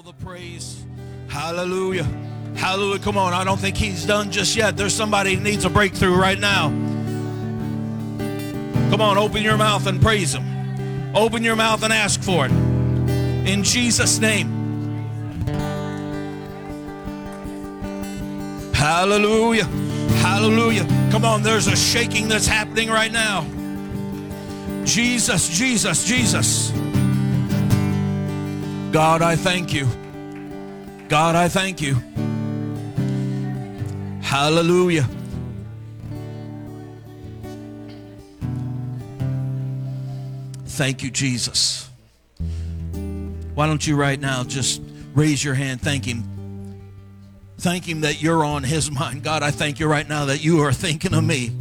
all 0.00 0.12
the 0.12 0.24
praise. 0.24 0.82
Hallelujah. 1.28 2.08
Hallelujah. 2.54 3.00
Come 3.00 3.18
on. 3.18 3.34
I 3.34 3.44
don't 3.44 3.60
think 3.60 3.76
he's 3.76 4.06
done 4.06 4.30
just 4.30 4.56
yet. 4.56 4.74
There's 4.74 4.94
somebody 4.94 5.34
who 5.34 5.42
needs 5.42 5.66
a 5.66 5.68
breakthrough 5.68 6.16
right 6.16 6.38
now. 6.38 6.68
Come 8.90 9.02
on, 9.02 9.18
open 9.18 9.42
your 9.42 9.58
mouth 9.58 9.86
and 9.86 10.00
praise 10.00 10.34
him. 10.34 11.14
Open 11.14 11.44
your 11.44 11.54
mouth 11.54 11.82
and 11.82 11.92
ask 11.92 12.22
for 12.22 12.46
it. 12.46 12.50
In 12.50 13.62
Jesus' 13.62 14.18
name. 14.18 14.48
Hallelujah. 18.72 19.64
Hallelujah. 20.22 20.86
Come 21.10 21.26
on, 21.26 21.42
there's 21.42 21.66
a 21.66 21.76
shaking 21.76 22.26
that's 22.28 22.46
happening 22.46 22.88
right 22.88 23.12
now. 23.12 23.42
Jesus, 24.86 25.50
Jesus, 25.58 26.04
Jesus. 26.04 26.72
God, 28.92 29.22
I 29.22 29.36
thank 29.36 29.72
you. 29.72 29.86
God, 31.08 31.36
I 31.36 31.48
thank 31.48 31.80
you. 31.80 31.94
Hallelujah. 34.20 35.08
Thank 40.66 41.04
you, 41.04 41.10
Jesus. 41.10 41.88
Why 43.54 43.66
don't 43.66 43.86
you 43.86 43.94
right 43.94 44.18
now 44.18 44.42
just 44.42 44.82
raise 45.14 45.44
your 45.44 45.54
hand, 45.54 45.80
thank 45.80 46.04
Him. 46.04 46.24
Thank 47.58 47.88
Him 47.88 48.00
that 48.00 48.20
you're 48.20 48.44
on 48.44 48.64
His 48.64 48.90
mind. 49.00 49.22
God, 49.22 49.44
I 49.44 49.52
thank 49.52 49.78
you 49.78 49.86
right 49.86 50.08
now 50.08 50.24
that 50.24 50.42
you 50.42 50.60
are 50.62 50.72
thinking 50.72 51.14
of 51.14 51.22
me. 51.22 51.52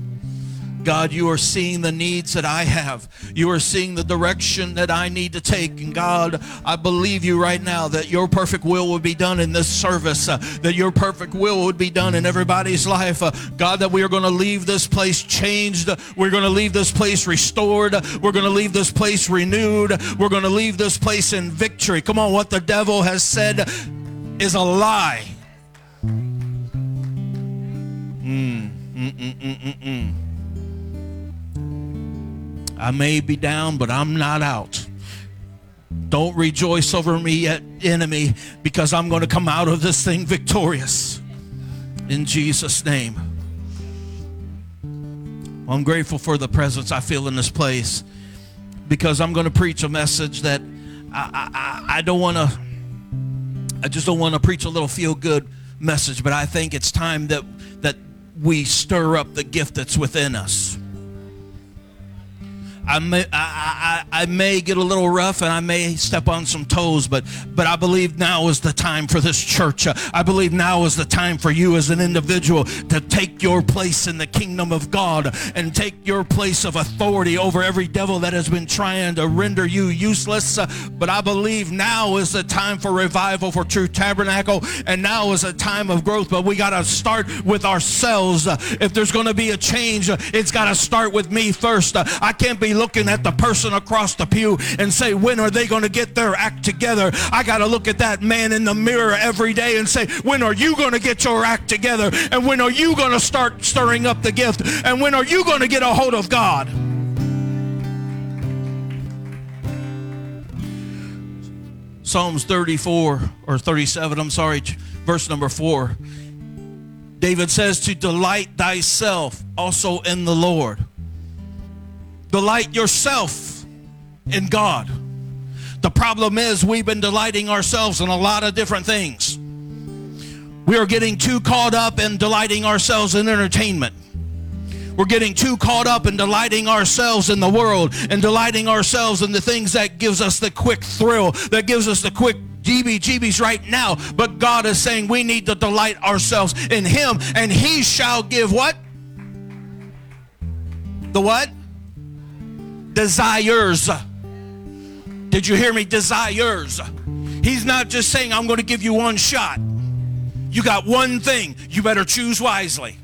God, 0.84 1.12
you 1.12 1.30
are 1.30 1.38
seeing 1.38 1.82
the 1.82 1.92
needs 1.92 2.34
that 2.34 2.46
I 2.46 2.64
have. 2.64 3.10
You 3.36 3.50
are 3.52 3.60
seeing 3.60 3.96
the 3.96 4.04
direction 4.04 4.76
that 4.76 4.90
I 4.90 5.10
need 5.10 5.34
to 5.34 5.42
take. 5.42 5.72
And 5.82 5.94
God, 5.94 6.42
I 6.66 6.76
believe 6.76 7.26
you 7.26 7.42
right 7.42 7.62
now 7.62 7.88
that 7.90 8.10
your 8.10 8.28
perfect 8.28 8.64
will 8.64 8.90
would 8.92 9.02
be 9.02 9.14
done 9.14 9.40
in 9.40 9.52
this 9.52 9.68
service, 9.68 10.30
uh, 10.30 10.38
that 10.62 10.76
your 10.76 10.92
perfect 10.92 11.34
will 11.34 11.66
would 11.66 11.78
be 11.78 11.90
done 11.90 12.16
in 12.16 12.26
everybody's 12.26 12.88
life. 12.88 13.22
Uh, 13.22 13.32
God, 13.58 13.80
that 13.80 13.92
we 13.92 14.04
are 14.04 14.10
going 14.10 14.24
to 14.24 14.30
leave 14.30 14.66
this 14.66 14.88
place 14.88 15.22
changed. 15.22 15.90
We're 16.16 16.30
going 16.30 16.44
to 16.44 16.50
leave 16.50 16.74
this 16.74 16.92
place 16.92 17.28
restored. 17.28 17.94
We're 18.22 18.32
going 18.32 18.46
to 18.46 18.50
leave 18.50 18.74
this 18.74 18.92
place 18.92 19.30
renewed. 19.30 19.92
We're 20.18 20.30
going 20.30 20.44
to 20.44 20.50
leave 20.50 20.78
this 20.78 20.98
place 20.98 21.34
in 21.34 21.52
victory. 21.52 22.02
Come 22.02 22.18
on, 22.18 22.32
what 22.32 22.50
the 22.50 22.62
devil 22.62 23.02
has 23.02 23.24
said 23.24 23.70
is 24.40 24.56
a 24.56 24.62
lie. 24.62 25.26
Mm, 28.30 28.72
mm, 28.94 29.12
mm, 29.12 29.34
mm, 29.36 29.60
mm, 29.60 29.80
mm. 29.82 30.29
I 32.80 32.92
may 32.92 33.20
be 33.20 33.36
down, 33.36 33.78
but 33.78 33.92
I'm 33.92 34.16
not 34.16 34.42
out. 34.42 34.86
Don't 36.10 36.36
rejoice 36.36 36.94
over 36.94 37.20
me 37.20 37.34
yet, 37.34 37.62
enemy, 37.82 38.34
because 38.64 38.94
I'm 38.94 39.10
going 39.10 39.22
to 39.22 39.28
come 39.28 39.48
out 39.48 39.68
of 39.68 39.82
this 39.82 40.04
thing 40.04 40.26
victorious. 40.26 41.22
In 42.08 42.26
Jesus' 42.26 42.86
name. 42.86 43.16
I'm 45.68 45.84
grateful 45.84 46.18
for 46.18 46.38
the 46.38 46.48
presence 46.48 46.92
I 46.92 47.00
feel 47.00 47.28
in 47.28 47.36
this 47.36 47.50
place 47.50 48.04
because 48.88 49.22
I'm 49.22 49.34
going 49.34 49.46
to 49.46 49.52
preach 49.52 49.84
a 49.84 49.90
message 49.90 50.42
that 50.42 50.62
I, 51.14 51.50
I, 51.54 51.98
I 51.98 52.02
don't 52.02 52.20
want 52.20 52.38
to, 52.38 52.60
I 53.84 53.88
just 53.88 54.08
don't 54.08 54.18
want 54.18 54.34
to 54.34 54.40
preach 54.40 54.66
a 54.66 54.70
little 54.70 54.88
feel 54.88 55.14
good 55.14 55.48
message, 55.80 56.24
but 56.24 56.34
I 56.34 56.48
think 56.48 56.74
it's 56.74 56.92
time 56.92 57.28
that, 57.28 57.44
that 57.84 57.98
we 58.42 58.64
stir 58.64 59.18
up 59.18 59.36
the 59.36 59.44
gift 59.44 59.76
that's 59.76 59.96
within 59.96 60.36
us. 60.36 60.79
I 62.88 63.00
may, 63.00 63.26
I, 63.32 64.06
I, 64.12 64.24
I, 64.24 64.26
may 64.26 64.62
get 64.62 64.78
a 64.78 64.84
little 64.84 65.10
rough 65.10 65.42
and 65.42 65.52
I 65.52 65.60
may 65.60 65.96
step 65.96 66.28
on 66.28 66.46
some 66.46 66.66
toes, 66.66 67.08
but, 67.08 67.24
but 67.54 67.68
I 67.68 67.76
believe 67.76 68.18
now 68.18 68.48
is 68.48 68.60
the 68.60 68.74
time 68.74 69.08
for 69.08 69.20
this 69.20 69.40
church. 69.40 69.88
Uh, 69.88 69.94
I 70.14 70.24
believe 70.24 70.54
now 70.54 70.86
is 70.86 70.96
the 70.96 71.06
time 71.06 71.38
for 71.38 71.52
you 71.52 71.76
as 71.76 71.90
an 71.90 72.00
individual 72.00 72.64
to 72.64 73.00
take 73.00 73.44
your 73.44 73.62
place 73.62 74.08
in 74.08 74.18
the 74.18 74.26
kingdom 74.28 74.72
of 74.72 74.90
God 74.90 75.36
and 75.56 75.76
take 75.76 76.08
your 76.08 76.24
place 76.24 76.66
of 76.66 76.76
authority 76.76 77.38
over 77.38 77.62
every 77.62 77.88
devil 77.88 78.20
that 78.20 78.34
has 78.34 78.50
been 78.50 78.66
trying 78.66 79.16
to 79.16 79.28
render 79.28 79.66
you 79.66 79.88
useless. 79.88 80.58
Uh, 80.58 80.68
but 80.94 81.10
I 81.10 81.22
believe 81.22 81.72
now 81.72 82.18
is 82.18 82.32
the 82.32 82.44
time 82.44 82.80
for 82.80 82.92
revival 82.92 83.52
for 83.52 83.64
True 83.64 83.88
Tabernacle, 83.88 84.64
and 84.88 85.02
now 85.02 85.32
is 85.32 85.44
a 85.44 85.54
time 85.54 85.90
of 85.90 86.04
growth. 86.04 86.30
But 86.30 86.44
we 86.44 86.56
got 86.56 86.72
to 86.72 86.84
start 86.84 87.28
with 87.46 87.66
ourselves. 87.66 88.48
Uh, 88.48 88.58
if 88.82 88.94
there's 88.94 89.12
going 89.12 89.28
to 89.28 89.34
be 89.34 89.52
a 89.52 89.58
change, 89.58 90.10
it's 90.10 90.52
got 90.52 90.66
to 90.66 90.76
start 90.76 91.14
with 91.14 91.32
me 91.32 91.52
first. 91.52 91.96
I 91.96 92.34
can't 92.34 92.60
be 92.60 92.69
looking 92.74 93.10
at 93.10 93.24
the 93.24 93.32
person 93.32 93.74
across 93.74 94.16
the 94.16 94.26
pew 94.26 94.58
and 94.78 94.92
say, 94.92 95.14
when 95.14 95.40
are 95.40 95.50
they 95.50 95.68
going 95.68 95.84
to 95.84 95.90
get 95.90 96.16
their 96.16 96.36
act 96.36 96.64
together? 96.64 97.12
I 97.32 97.44
got 97.44 97.60
to 97.60 97.66
look 97.66 97.88
at 97.88 97.98
that 98.00 98.22
man 98.22 98.52
in 98.52 98.64
the 98.64 98.76
mirror 98.76 99.14
every 99.14 99.54
day 99.54 99.78
and 99.78 99.88
say, 99.88 100.08
when 100.22 100.44
are 100.44 100.54
you 100.54 100.76
going 100.76 100.92
to 100.92 101.00
get 101.00 101.24
your 101.24 101.44
act 101.46 101.68
together? 101.68 102.10
And 102.32 102.46
when 102.46 102.62
are 102.62 102.72
you 102.72 102.96
going 102.96 103.12
to 103.12 103.20
start 103.20 103.64
stirring 103.64 104.06
up 104.06 104.22
the 104.22 104.32
gift? 104.32 104.62
And 104.86 105.02
when 105.02 105.14
are 105.14 105.26
you 105.26 105.44
going 105.44 105.62
to 105.62 105.68
get 105.68 105.84
a 105.84 105.94
hold 105.94 106.14
of 106.14 106.30
God? 106.30 106.68
Psalms 112.04 112.44
34 112.44 113.22
or 113.46 113.58
37, 113.60 114.20
I'm 114.20 114.32
sorry, 114.32 114.62
verse 115.06 115.30
number 115.30 115.48
4. 115.48 115.96
David 117.20 117.52
says 117.52 117.82
to 117.82 117.94
delight 117.94 118.50
thyself 118.58 119.44
also 119.58 120.00
in 120.00 120.26
the 120.26 120.34
Lord 120.34 120.84
Delight 122.32 122.76
yourself 122.76 123.66
in 124.32 124.48
God. 124.48 124.90
The 125.82 125.90
problem 125.90 126.38
is 126.38 126.64
we've 126.64 126.86
been 126.86 127.00
delighting 127.00 127.50
ourselves 127.50 128.02
in 128.02 128.10
a 128.10 128.18
lot 128.18 128.44
of 128.44 128.54
different 128.54 128.86
things. 128.86 129.38
We 130.66 130.78
are 130.78 130.86
getting 130.86 131.18
too 131.18 131.40
caught 131.40 131.74
up 131.74 132.00
in 132.00 132.18
delighting 132.18 132.66
ourselves 132.66 133.16
in 133.16 133.28
entertainment. 133.28 133.96
We're 134.96 135.06
getting 135.06 135.34
too 135.34 135.56
caught 135.56 135.88
up 135.88 136.06
in 136.06 136.18
delighting 136.18 136.68
ourselves 136.68 137.30
in 137.30 137.40
the 137.40 137.50
world 137.50 137.94
and 138.10 138.22
delighting 138.22 138.68
ourselves 138.68 139.22
in 139.22 139.32
the 139.32 139.40
things 139.40 139.74
that 139.74 139.98
gives 139.98 140.22
us 140.22 140.40
the 140.40 140.52
quick 140.52 140.84
thrill, 140.84 141.32
that 141.52 141.66
gives 141.68 141.88
us 141.88 142.02
the 142.02 142.12
quick 142.12 142.36
GBGBs 142.64 143.40
right 143.40 143.66
now. 143.68 143.96
But 144.16 144.40
God 144.40 144.66
is 144.66 144.78
saying 144.78 145.08
we 145.08 145.24
need 145.24 145.46
to 145.46 145.56
delight 145.56 145.98
ourselves 146.04 146.54
in 146.68 146.84
Him, 146.84 147.20
and 147.34 147.52
He 147.52 147.82
shall 147.82 148.22
give 148.22 148.52
what? 148.52 148.76
The 151.14 151.22
what? 151.22 151.50
Desires. 153.00 153.90
Did 155.30 155.48
you 155.48 155.56
hear 155.56 155.72
me? 155.72 155.86
Desires. 155.86 156.82
He's 157.42 157.64
not 157.64 157.88
just 157.88 158.10
saying, 158.10 158.34
I'm 158.34 158.46
going 158.46 158.58
to 158.58 158.66
give 158.66 158.84
you 158.84 158.94
one 158.94 159.16
shot. 159.16 159.58
You 160.52 160.62
got 160.62 160.86
one 160.86 161.22
thing. 161.22 161.56
You 161.70 161.82
better 161.82 162.04
choose 162.04 162.42
wisely. 162.42 162.98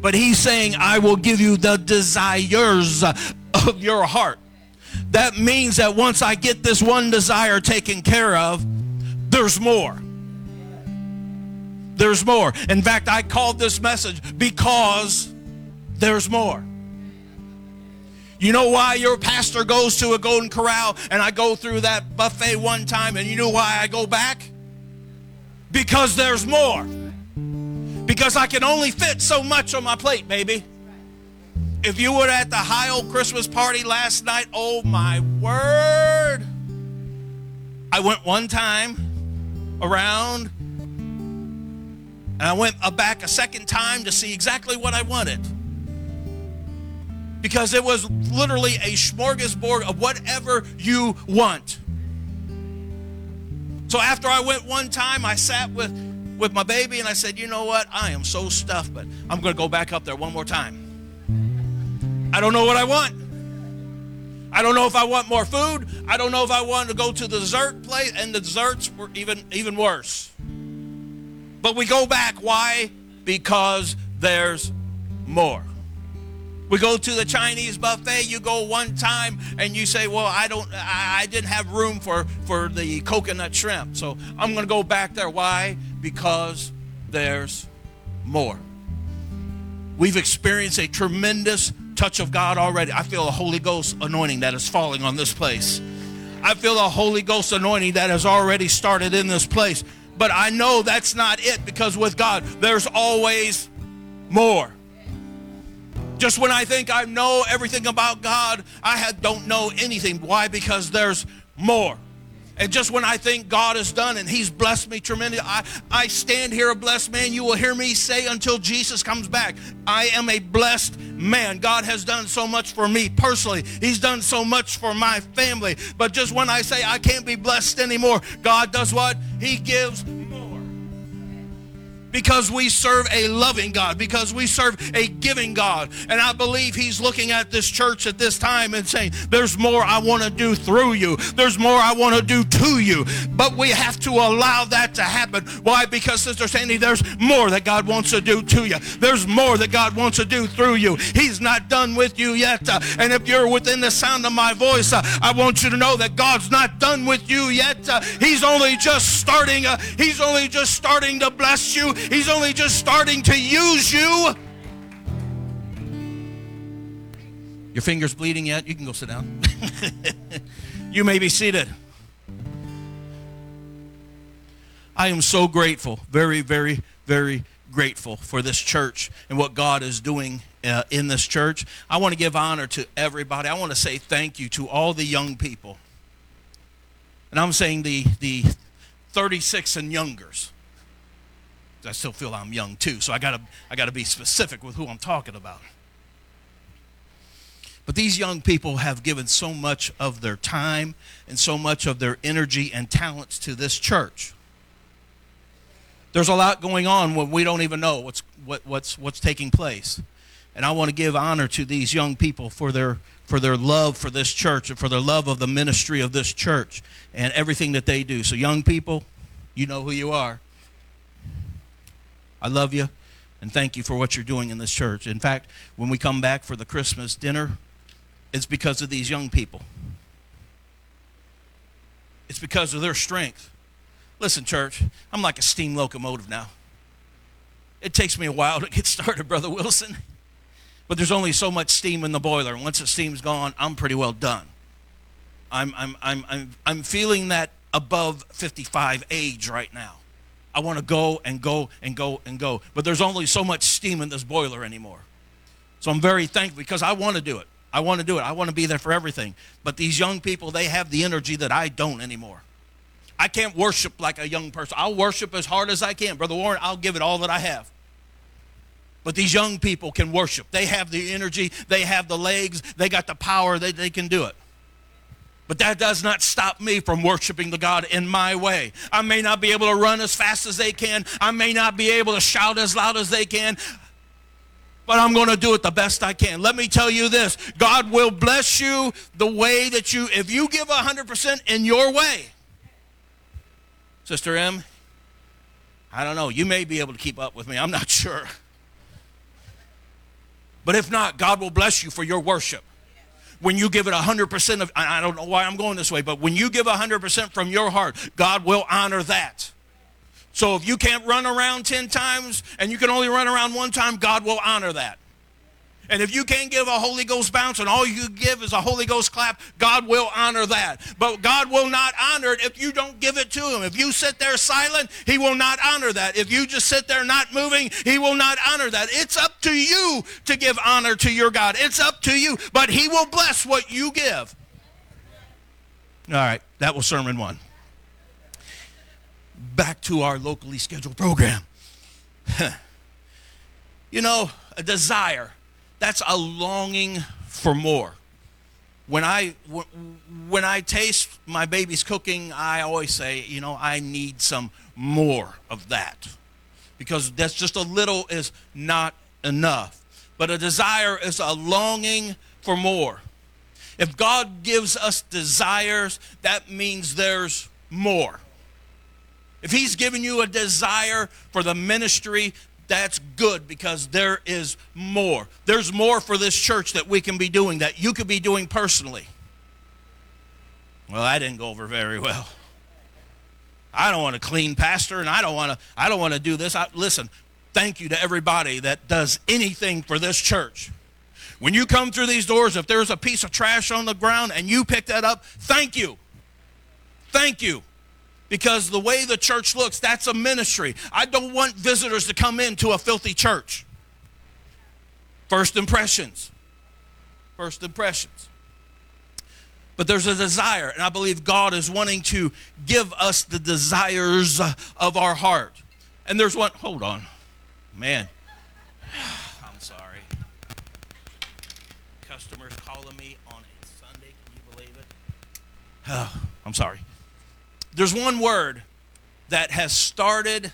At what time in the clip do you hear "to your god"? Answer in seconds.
330.96-331.56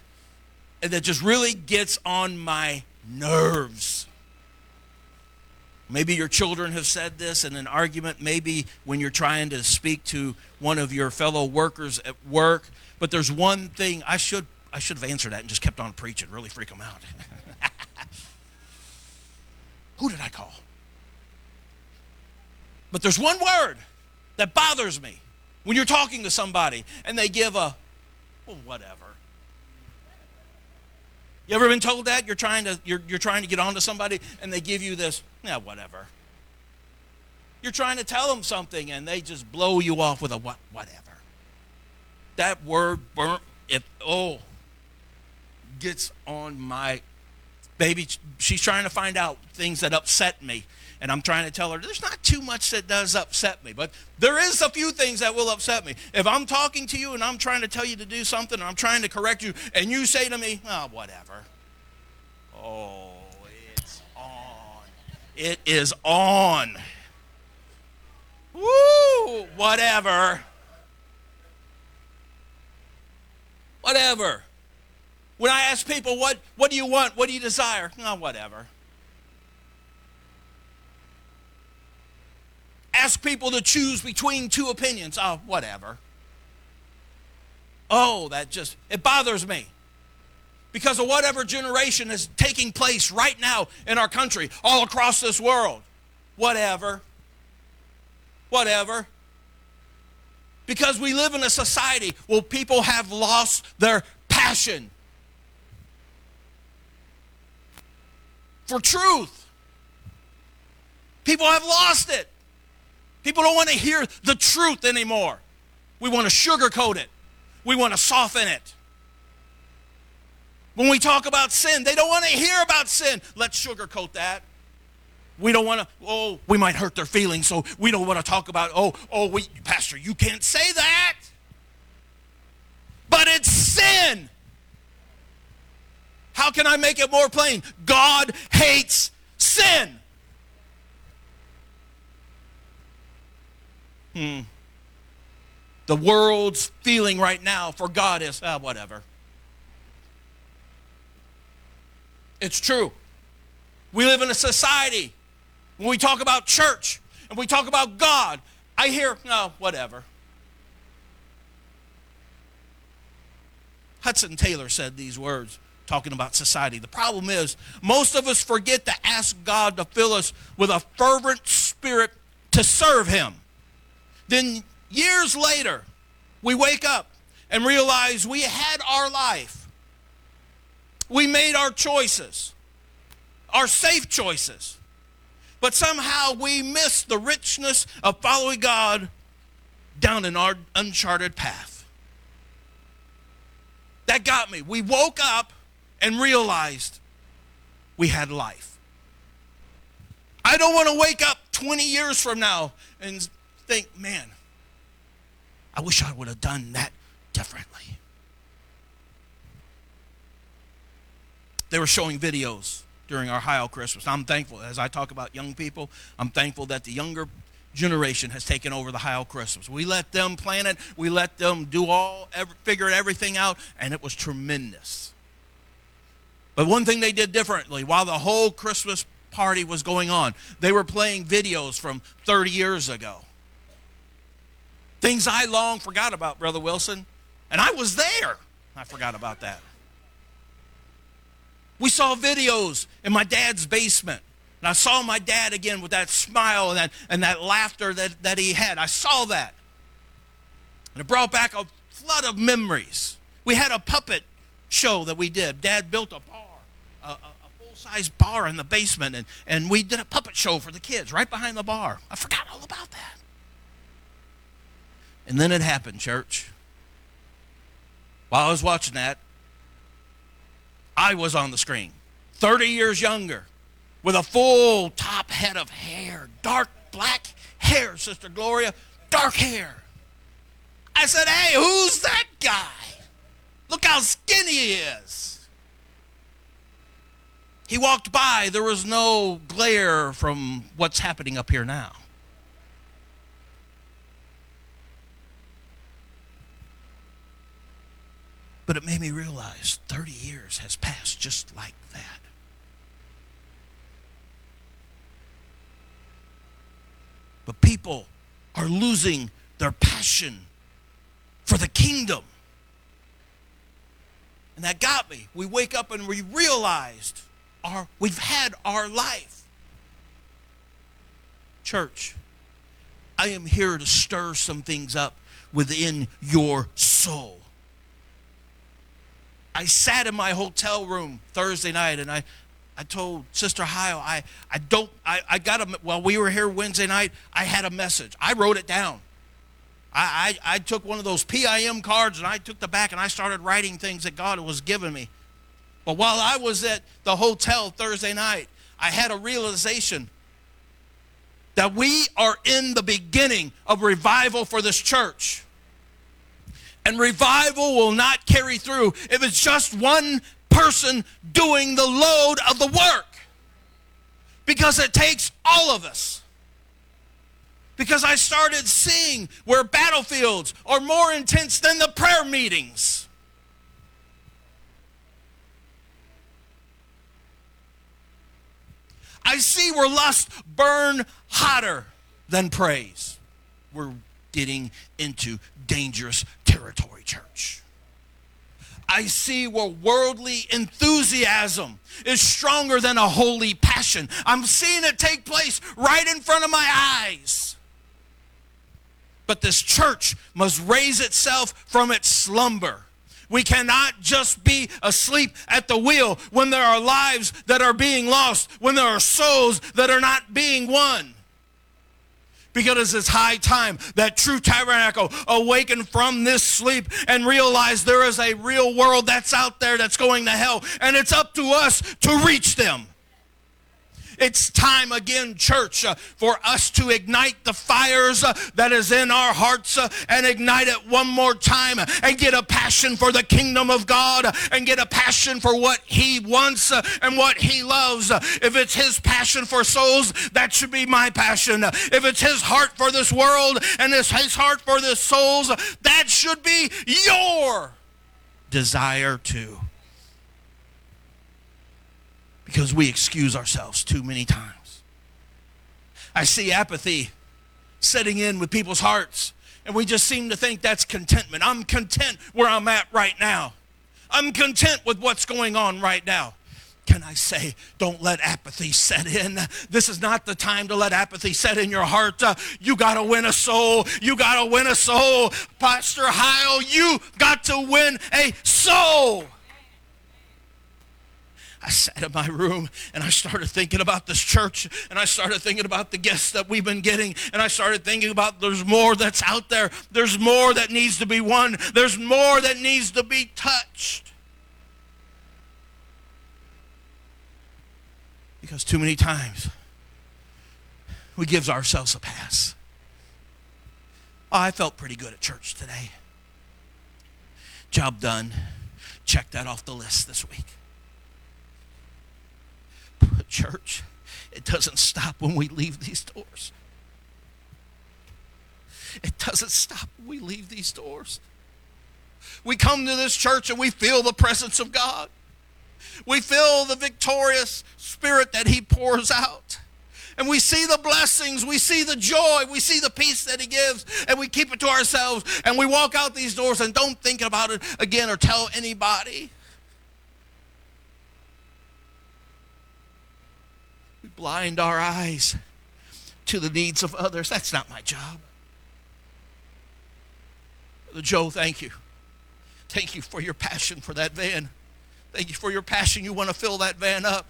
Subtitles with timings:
[0.80, 4.08] that just really gets on my nerves.
[5.88, 10.02] Maybe your children have said this in an argument, maybe when you're trying to speak
[10.04, 12.68] to one of your fellow workers at work.
[12.98, 15.92] But there's one thing I should I should have answered that and just kept on
[15.92, 17.02] preaching, really freak them out.
[19.98, 20.54] Who did I call?
[22.90, 23.76] But there's one word
[24.38, 25.20] that bothers me
[25.64, 27.76] when you're talking to somebody and they give a,
[28.46, 29.06] well, whatever.
[31.46, 33.80] You ever been told that you're trying to you're, you're trying to get on to
[33.80, 36.06] somebody and they give you this yeah, whatever.
[37.62, 40.56] You're trying to tell them something and they just blow you off with a what,
[40.72, 40.98] whatever.
[42.36, 44.38] That word burnt, if, oh,
[45.78, 47.02] gets on my
[47.78, 48.08] baby.
[48.38, 50.64] She's trying to find out things that upset me.
[51.02, 53.90] And I'm trying to tell her there's not too much that does upset me, but
[54.20, 55.96] there is a few things that will upset me.
[56.14, 58.62] If I'm talking to you and I'm trying to tell you to do something and
[58.62, 61.42] I'm trying to correct you, and you say to me, oh, whatever.
[62.56, 63.14] Oh,
[63.74, 64.82] it is on.
[65.36, 66.78] It is on.
[68.54, 69.42] Woo!
[69.56, 70.40] Whatever.
[73.80, 74.44] Whatever.
[75.38, 77.16] When I ask people, what, what do you want?
[77.16, 77.90] What do you desire?
[77.98, 78.68] Oh, whatever.
[82.94, 85.18] Ask people to choose between two opinions.
[85.20, 85.98] Oh, whatever.
[87.90, 89.66] Oh, that just, it bothers me
[90.72, 95.40] because of whatever generation is taking place right now in our country, all across this
[95.40, 95.82] world.
[96.36, 97.02] Whatever.
[98.48, 99.06] Whatever.
[100.66, 104.90] Because we live in a society where people have lost their passion
[108.66, 109.46] for truth.
[111.24, 112.28] People have lost it.
[113.22, 115.38] People don't want to hear the truth anymore.
[116.00, 117.08] We want to sugarcoat it,
[117.64, 118.74] we want to soften it.
[120.74, 123.20] When we talk about sin, they don't want to hear about sin.
[123.36, 124.42] Let's sugarcoat that.
[125.38, 128.22] We don't want to, oh, we might hurt their feelings, so we don't want to
[128.22, 131.16] talk about, oh, oh, we, Pastor, you can't say that.
[133.10, 134.30] But it's sin.
[136.32, 137.62] How can I make it more plain?
[137.84, 139.98] God hates sin.
[144.14, 144.40] Hmm.
[145.86, 149.02] The world's feeling right now for God is, ah, whatever.
[152.40, 152.92] It's true.
[153.92, 155.12] We live in a society.
[155.76, 158.40] When we talk about church and we talk about God,
[158.76, 160.04] I hear, no, whatever.
[164.00, 166.78] Hudson Taylor said these words talking about society.
[166.78, 170.80] The problem is, most of us forget to ask God to fill us with a
[170.96, 172.10] fervent spirit
[172.52, 173.34] to serve Him.
[174.32, 175.84] Then, years later,
[176.40, 177.10] we wake up
[177.50, 179.62] and realize we had our life
[181.12, 182.54] we made our choices,
[183.50, 184.78] our safe choices.
[185.60, 189.10] But somehow we missed the richness of following God
[190.00, 190.38] down an
[190.74, 191.84] uncharted path.
[194.06, 194.62] That got me.
[194.62, 195.52] We woke up
[196.00, 196.98] and realized
[197.98, 198.78] we had life.
[200.42, 202.72] I don't want to wake up 20 years from now
[203.02, 203.28] and
[203.72, 204.28] think, man,
[205.72, 206.92] I wish I would have done that
[207.32, 207.98] differently.
[211.70, 214.06] They were showing videos during our Ohio Christmas.
[214.06, 215.88] I'm thankful, as I talk about young people,
[216.18, 217.28] I'm thankful that the younger
[217.72, 219.70] generation has taken over the Ohio Christmas.
[219.70, 223.94] We let them plan it, we let them do all, every, figure everything out, and
[223.94, 225.14] it was tremendous.
[226.56, 230.72] But one thing they did differently, while the whole Christmas party was going on, they
[230.72, 233.22] were playing videos from 30 years ago.
[235.02, 237.06] Things I long forgot about, Brother Wilson,
[237.50, 238.36] and I was there.
[238.76, 239.60] I forgot about that.
[241.80, 244.22] We saw videos in my dad's basement.
[244.60, 248.22] And I saw my dad again with that smile and that, and that laughter that,
[248.22, 248.78] that he had.
[248.78, 249.54] I saw that.
[250.94, 253.16] And it brought back a flood of memories.
[253.44, 254.22] We had a puppet
[254.68, 255.60] show that we did.
[255.60, 256.60] Dad built a bar,
[257.02, 260.36] a, a, a full size bar in the basement, and, and we did a puppet
[260.36, 261.98] show for the kids right behind the bar.
[262.08, 263.16] I forgot all about that.
[265.26, 266.50] And then it happened, church.
[268.28, 269.18] While I was watching that,
[270.96, 271.92] I was on the screen,
[272.34, 273.46] 30 years younger,
[274.02, 278.74] with a full top head of hair, dark black hair, Sister Gloria,
[279.10, 279.82] dark hair.
[280.94, 283.02] I said, Hey, who's that guy?
[283.68, 285.48] Look how skinny he is.
[287.68, 288.50] He walked by.
[288.52, 291.92] There was no glare from what's happening up here now.
[298.66, 302.20] But it made me realize 30 years has passed just like that.
[307.44, 308.06] But people
[308.54, 310.46] are losing their passion
[311.44, 312.24] for the kingdom.
[314.56, 315.28] And that got me.
[315.34, 317.20] We wake up and we realized
[317.64, 319.42] our we've had our life.
[321.64, 322.14] Church,
[323.18, 325.14] I am here to stir some things up
[325.52, 327.41] within your soul.
[329.54, 332.24] I sat in my hotel room Thursday night and I,
[332.76, 336.48] I told Sister Heil, I, I don't, I, I got a, while we were here
[336.48, 338.14] Wednesday night, I had a message.
[338.20, 339.00] I wrote it down.
[339.92, 343.00] I, I, I took one of those PIM cards and I took the back and
[343.00, 345.10] I started writing things that God was giving me.
[345.84, 350.08] But while I was at the hotel Thursday night, I had a realization
[351.54, 355.44] that we are in the beginning of revival for this church.
[356.84, 360.20] And revival will not carry through if it's just one
[360.50, 363.06] person doing the load of the work.
[364.46, 366.22] Because it takes all of us.
[367.76, 373.08] Because I started seeing where battlefields are more intense than the prayer meetings.
[379.24, 381.86] I see where lust burn hotter
[382.28, 383.18] than praise.
[383.72, 383.94] We're
[384.32, 387.62] getting into dangerous territory, church.
[388.88, 394.08] I see where worldly enthusiasm is stronger than a holy passion.
[394.26, 397.56] I'm seeing it take place right in front of my eyes.
[399.26, 402.82] But this church must raise itself from its slumber.
[403.30, 408.08] We cannot just be asleep at the wheel when there are lives that are being
[408.08, 411.14] lost, when there are souls that are not being won
[412.52, 418.18] because it's high time that true tabernacle awaken from this sleep and realize there is
[418.18, 420.62] a real world that's out there that's going to hell.
[420.80, 422.86] And it's up to us to reach them
[424.18, 429.10] it's time again, church, uh, for us to ignite the fires uh, that is in
[429.10, 433.22] our hearts uh, and ignite it one more time and get a passion for the
[433.22, 436.72] kingdom of God and get a passion for what He wants
[437.02, 438.10] and what He loves.
[438.10, 441.64] If it's His passion for souls, that should be my passion.
[441.64, 445.48] If it's His heart for this world and it's His heart for the souls,
[445.82, 447.72] that should be your
[448.50, 449.58] desire too
[452.52, 454.82] because we excuse ourselves too many times.
[456.14, 457.10] I see apathy
[457.80, 459.32] setting in with people's hearts,
[459.64, 461.46] and we just seem to think that's contentment.
[461.46, 463.54] I'm content where I'm at right now.
[464.10, 466.34] I'm content with what's going on right now.
[466.84, 469.38] Can I say, don't let apathy set in?
[469.70, 472.22] This is not the time to let apathy set in your heart.
[472.22, 473.86] Uh, you got to win a soul.
[474.02, 475.32] You got to win a soul.
[475.58, 479.24] Pastor Heil, you got to win a soul.
[481.62, 485.40] I sat in my room and I started thinking about this church and I started
[485.40, 488.96] thinking about the guests that we've been getting and I started thinking about there's more
[488.96, 489.70] that's out there.
[489.92, 491.56] There's more that needs to be won.
[491.72, 494.12] There's more that needs to be touched.
[498.40, 499.48] Because too many times
[501.16, 502.56] we give ourselves a pass.
[504.32, 505.90] Oh, I felt pretty good at church today.
[507.70, 508.32] Job done.
[509.04, 510.44] Check that off the list this week.
[513.28, 513.82] Church,
[514.30, 516.52] it doesn't stop when we leave these doors.
[519.02, 521.20] It doesn't stop when we leave these doors.
[522.44, 525.08] We come to this church and we feel the presence of God.
[526.06, 529.58] We feel the victorious spirit that He pours out.
[530.18, 533.46] And we see the blessings, we see the joy, we see the peace that He
[533.46, 535.24] gives, and we keep it to ourselves.
[535.44, 539.30] And we walk out these doors and don't think about it again or tell anybody.
[544.08, 545.36] Blind our eyes
[546.26, 547.28] to the needs of others.
[547.28, 548.18] That's not my job.
[550.86, 551.70] Brother Joe, thank you.
[552.68, 554.50] Thank you for your passion for that van.
[555.12, 556.04] Thank you for your passion.
[556.04, 557.28] You want to fill that van up.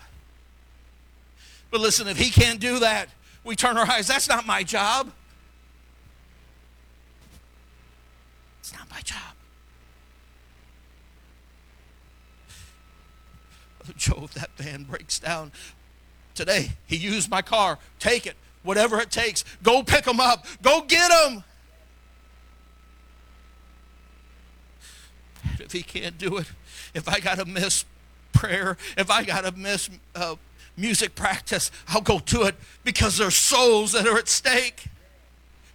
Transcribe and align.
But 1.70 1.80
listen, 1.80 2.06
if 2.06 2.16
he 2.16 2.30
can't 2.30 2.60
do 2.60 2.78
that, 2.80 3.08
we 3.44 3.56
turn 3.56 3.76
our 3.76 3.88
eyes. 3.88 4.06
That's 4.06 4.28
not 4.28 4.46
my 4.46 4.62
job. 4.62 5.10
It's 8.60 8.72
not 8.72 8.88
my 8.90 9.00
job. 9.00 9.18
Brother 13.78 13.94
Joe, 13.96 14.20
if 14.24 14.34
that 14.34 14.50
van 14.56 14.84
breaks 14.84 15.18
down 15.18 15.50
today, 16.34 16.70
he 16.86 16.96
used 16.96 17.30
my 17.30 17.42
car. 17.42 17.78
Take 17.98 18.26
it, 18.26 18.36
whatever 18.62 19.00
it 19.00 19.10
takes. 19.10 19.44
Go 19.62 19.82
pick 19.82 20.04
them 20.04 20.20
up. 20.20 20.46
Go 20.62 20.82
get 20.82 21.10
them. 21.10 21.44
If 25.58 25.72
he 25.72 25.82
can't 25.82 26.18
do 26.18 26.38
it, 26.38 26.46
if 26.94 27.08
I 27.08 27.20
got 27.20 27.38
to 27.38 27.44
miss 27.44 27.84
prayer, 28.32 28.76
if 28.96 29.10
I 29.10 29.24
got 29.24 29.44
to 29.44 29.52
miss 29.52 29.90
uh, 30.14 30.36
music 30.76 31.14
practice, 31.14 31.70
I'll 31.88 32.00
go 32.00 32.18
to 32.18 32.42
it 32.42 32.54
because 32.84 33.18
there's 33.18 33.36
souls 33.36 33.92
that 33.92 34.06
are 34.06 34.18
at 34.18 34.28
stake. 34.28 34.86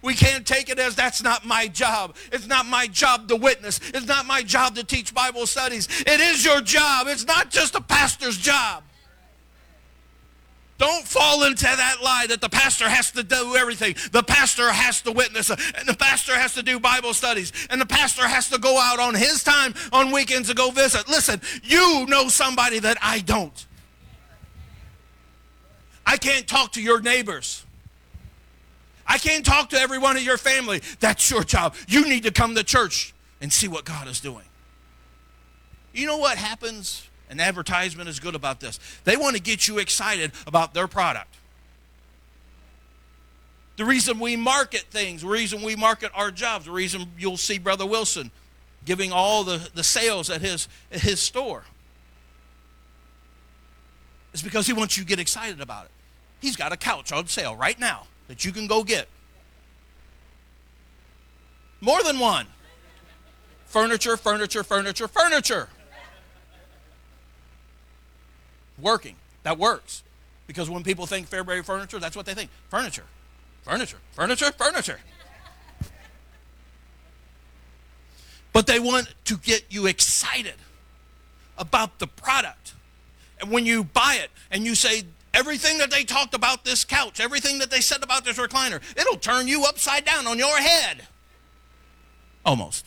We 0.00 0.14
can't 0.14 0.46
take 0.46 0.68
it 0.68 0.78
as 0.78 0.94
that's 0.94 1.22
not 1.22 1.44
my 1.44 1.66
job. 1.66 2.14
It's 2.30 2.46
not 2.46 2.66
my 2.66 2.86
job 2.86 3.28
to 3.28 3.36
witness. 3.36 3.80
It's 3.92 4.06
not 4.06 4.26
my 4.26 4.42
job 4.42 4.76
to 4.76 4.84
teach 4.84 5.12
Bible 5.12 5.46
studies. 5.46 5.88
It 6.06 6.20
is 6.20 6.44
your 6.44 6.60
job. 6.60 7.08
It's 7.08 7.26
not 7.26 7.50
just 7.50 7.74
a 7.74 7.80
pastor's 7.80 8.38
job. 8.38 8.84
Don't 10.78 11.06
fall 11.06 11.42
into 11.42 11.64
that 11.64 11.96
lie 12.02 12.26
that 12.28 12.40
the 12.40 12.48
pastor 12.48 12.88
has 12.88 13.10
to 13.12 13.24
do 13.24 13.56
everything. 13.56 13.96
The 14.12 14.22
pastor 14.22 14.70
has 14.70 15.02
to 15.02 15.12
witness, 15.12 15.50
and 15.50 15.88
the 15.88 15.96
pastor 15.96 16.34
has 16.36 16.54
to 16.54 16.62
do 16.62 16.78
Bible 16.78 17.14
studies, 17.14 17.52
and 17.68 17.80
the 17.80 17.86
pastor 17.86 18.26
has 18.26 18.48
to 18.50 18.58
go 18.58 18.78
out 18.80 19.00
on 19.00 19.14
his 19.14 19.42
time 19.42 19.74
on 19.92 20.12
weekends 20.12 20.48
to 20.48 20.54
go 20.54 20.70
visit. 20.70 21.08
Listen, 21.08 21.40
you 21.64 22.06
know 22.06 22.28
somebody 22.28 22.78
that 22.78 22.96
I 23.02 23.18
don't. 23.18 23.66
I 26.06 26.16
can't 26.16 26.46
talk 26.46 26.72
to 26.72 26.82
your 26.82 27.00
neighbors. 27.00 27.66
I 29.04 29.18
can't 29.18 29.44
talk 29.44 29.70
to 29.70 29.80
everyone 29.80 30.16
in 30.16 30.22
your 30.22 30.38
family. 30.38 30.80
That's 31.00 31.28
your 31.28 31.42
job. 31.42 31.74
You 31.88 32.08
need 32.08 32.22
to 32.22 32.30
come 32.30 32.54
to 32.54 32.62
church 32.62 33.14
and 33.40 33.52
see 33.52 33.66
what 33.66 33.84
God 33.84 34.06
is 34.06 34.20
doing. 34.20 34.44
You 35.92 36.06
know 36.06 36.18
what 36.18 36.38
happens? 36.38 37.07
An 37.30 37.40
advertisement 37.40 38.08
is 38.08 38.20
good 38.20 38.34
about 38.34 38.60
this. 38.60 38.80
They 39.04 39.16
want 39.16 39.36
to 39.36 39.42
get 39.42 39.68
you 39.68 39.78
excited 39.78 40.32
about 40.46 40.74
their 40.74 40.88
product. 40.88 41.34
The 43.76 43.84
reason 43.84 44.18
we 44.18 44.34
market 44.34 44.82
things, 44.90 45.22
the 45.22 45.28
reason 45.28 45.62
we 45.62 45.76
market 45.76 46.10
our 46.14 46.30
jobs, 46.30 46.64
the 46.64 46.72
reason 46.72 47.12
you'll 47.16 47.36
see 47.36 47.58
Brother 47.58 47.86
Wilson 47.86 48.30
giving 48.84 49.12
all 49.12 49.44
the, 49.44 49.70
the 49.74 49.84
sales 49.84 50.30
at 50.30 50.40
his, 50.40 50.66
at 50.90 51.00
his 51.00 51.20
store 51.20 51.64
is 54.32 54.42
because 54.42 54.66
he 54.66 54.72
wants 54.72 54.96
you 54.96 55.04
to 55.04 55.08
get 55.08 55.20
excited 55.20 55.60
about 55.60 55.84
it. 55.84 55.90
He's 56.40 56.56
got 56.56 56.72
a 56.72 56.76
couch 56.76 57.12
on 57.12 57.26
sale 57.26 57.54
right 57.54 57.78
now 57.78 58.06
that 58.28 58.44
you 58.44 58.52
can 58.52 58.66
go 58.66 58.82
get. 58.82 59.08
More 61.80 62.02
than 62.02 62.18
one. 62.18 62.46
Furniture, 63.66 64.16
furniture, 64.16 64.64
furniture, 64.64 65.06
furniture. 65.06 65.68
Working. 68.80 69.16
That 69.42 69.58
works. 69.58 70.02
Because 70.46 70.70
when 70.70 70.82
people 70.82 71.06
think 71.06 71.28
Fairbury 71.28 71.64
furniture, 71.64 71.98
that's 71.98 72.16
what 72.16 72.26
they 72.26 72.34
think. 72.34 72.50
Furniture. 72.68 73.04
Furniture. 73.62 73.98
Furniture. 74.12 74.52
Furniture. 74.52 74.98
But 78.52 78.66
they 78.66 78.80
want 78.80 79.14
to 79.26 79.36
get 79.36 79.64
you 79.70 79.86
excited 79.86 80.56
about 81.56 81.98
the 81.98 82.06
product. 82.06 82.74
And 83.40 83.50
when 83.50 83.66
you 83.66 83.84
buy 83.84 84.18
it 84.22 84.30
and 84.50 84.64
you 84.64 84.74
say, 84.74 85.04
Everything 85.34 85.78
that 85.78 85.90
they 85.90 86.04
talked 86.04 86.34
about 86.34 86.64
this 86.64 86.84
couch, 86.84 87.20
everything 87.20 87.58
that 87.58 87.70
they 87.70 87.80
said 87.80 88.02
about 88.02 88.24
this 88.24 88.38
recliner, 88.38 88.80
it'll 88.96 89.18
turn 89.18 89.46
you 89.46 89.64
upside 89.66 90.04
down 90.04 90.26
on 90.26 90.38
your 90.38 90.56
head. 90.58 91.06
Almost. 92.44 92.86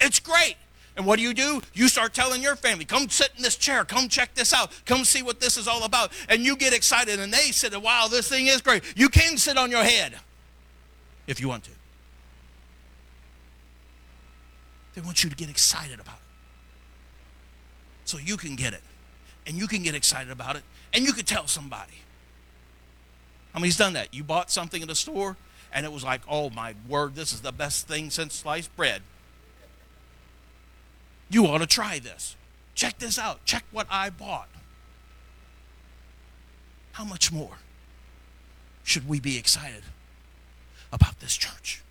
It's 0.00 0.18
great. 0.18 0.56
And 0.96 1.06
what 1.06 1.16
do 1.18 1.22
you 1.22 1.32
do? 1.32 1.62
You 1.72 1.88
start 1.88 2.12
telling 2.12 2.42
your 2.42 2.54
family, 2.54 2.84
come 2.84 3.08
sit 3.08 3.30
in 3.36 3.42
this 3.42 3.56
chair, 3.56 3.84
come 3.84 4.08
check 4.08 4.34
this 4.34 4.52
out, 4.52 4.70
come 4.84 5.04
see 5.04 5.22
what 5.22 5.40
this 5.40 5.56
is 5.56 5.66
all 5.66 5.84
about. 5.84 6.12
And 6.28 6.42
you 6.42 6.54
get 6.54 6.74
excited, 6.74 7.18
and 7.18 7.32
they 7.32 7.50
said, 7.50 7.74
wow, 7.74 8.08
this 8.10 8.28
thing 8.28 8.46
is 8.46 8.60
great. 8.60 8.84
You 8.94 9.08
can 9.08 9.38
sit 9.38 9.56
on 9.56 9.70
your 9.70 9.82
head 9.82 10.14
if 11.26 11.40
you 11.40 11.48
want 11.48 11.64
to. 11.64 11.70
They 14.94 15.00
want 15.00 15.24
you 15.24 15.30
to 15.30 15.36
get 15.36 15.48
excited 15.48 15.98
about 15.98 16.16
it 16.16 16.20
so 18.04 18.18
you 18.18 18.36
can 18.36 18.56
get 18.56 18.74
it 18.74 18.82
and 19.46 19.56
you 19.56 19.66
can 19.66 19.82
get 19.82 19.94
excited 19.94 20.30
about 20.30 20.56
it 20.56 20.62
and 20.92 21.04
you 21.04 21.14
can 21.14 21.24
tell 21.24 21.46
somebody. 21.46 22.02
I 23.54 23.58
mean, 23.58 23.64
he's 23.64 23.78
done 23.78 23.94
that. 23.94 24.12
You 24.12 24.24
bought 24.24 24.50
something 24.50 24.82
in 24.82 24.88
the 24.88 24.94
store 24.94 25.38
and 25.72 25.86
it 25.86 25.92
was 25.92 26.04
like, 26.04 26.20
oh 26.28 26.50
my 26.50 26.74
word, 26.86 27.14
this 27.14 27.32
is 27.32 27.40
the 27.40 27.52
best 27.52 27.88
thing 27.88 28.10
since 28.10 28.34
sliced 28.34 28.74
bread. 28.76 29.00
You 31.32 31.46
ought 31.46 31.58
to 31.58 31.66
try 31.66 31.98
this. 31.98 32.36
Check 32.74 32.98
this 32.98 33.18
out. 33.18 33.42
Check 33.46 33.64
what 33.72 33.86
I 33.90 34.10
bought. 34.10 34.50
How 36.92 37.04
much 37.04 37.32
more 37.32 37.56
should 38.84 39.08
we 39.08 39.18
be 39.18 39.38
excited 39.38 39.82
about 40.92 41.20
this 41.20 41.34
church? 41.34 41.82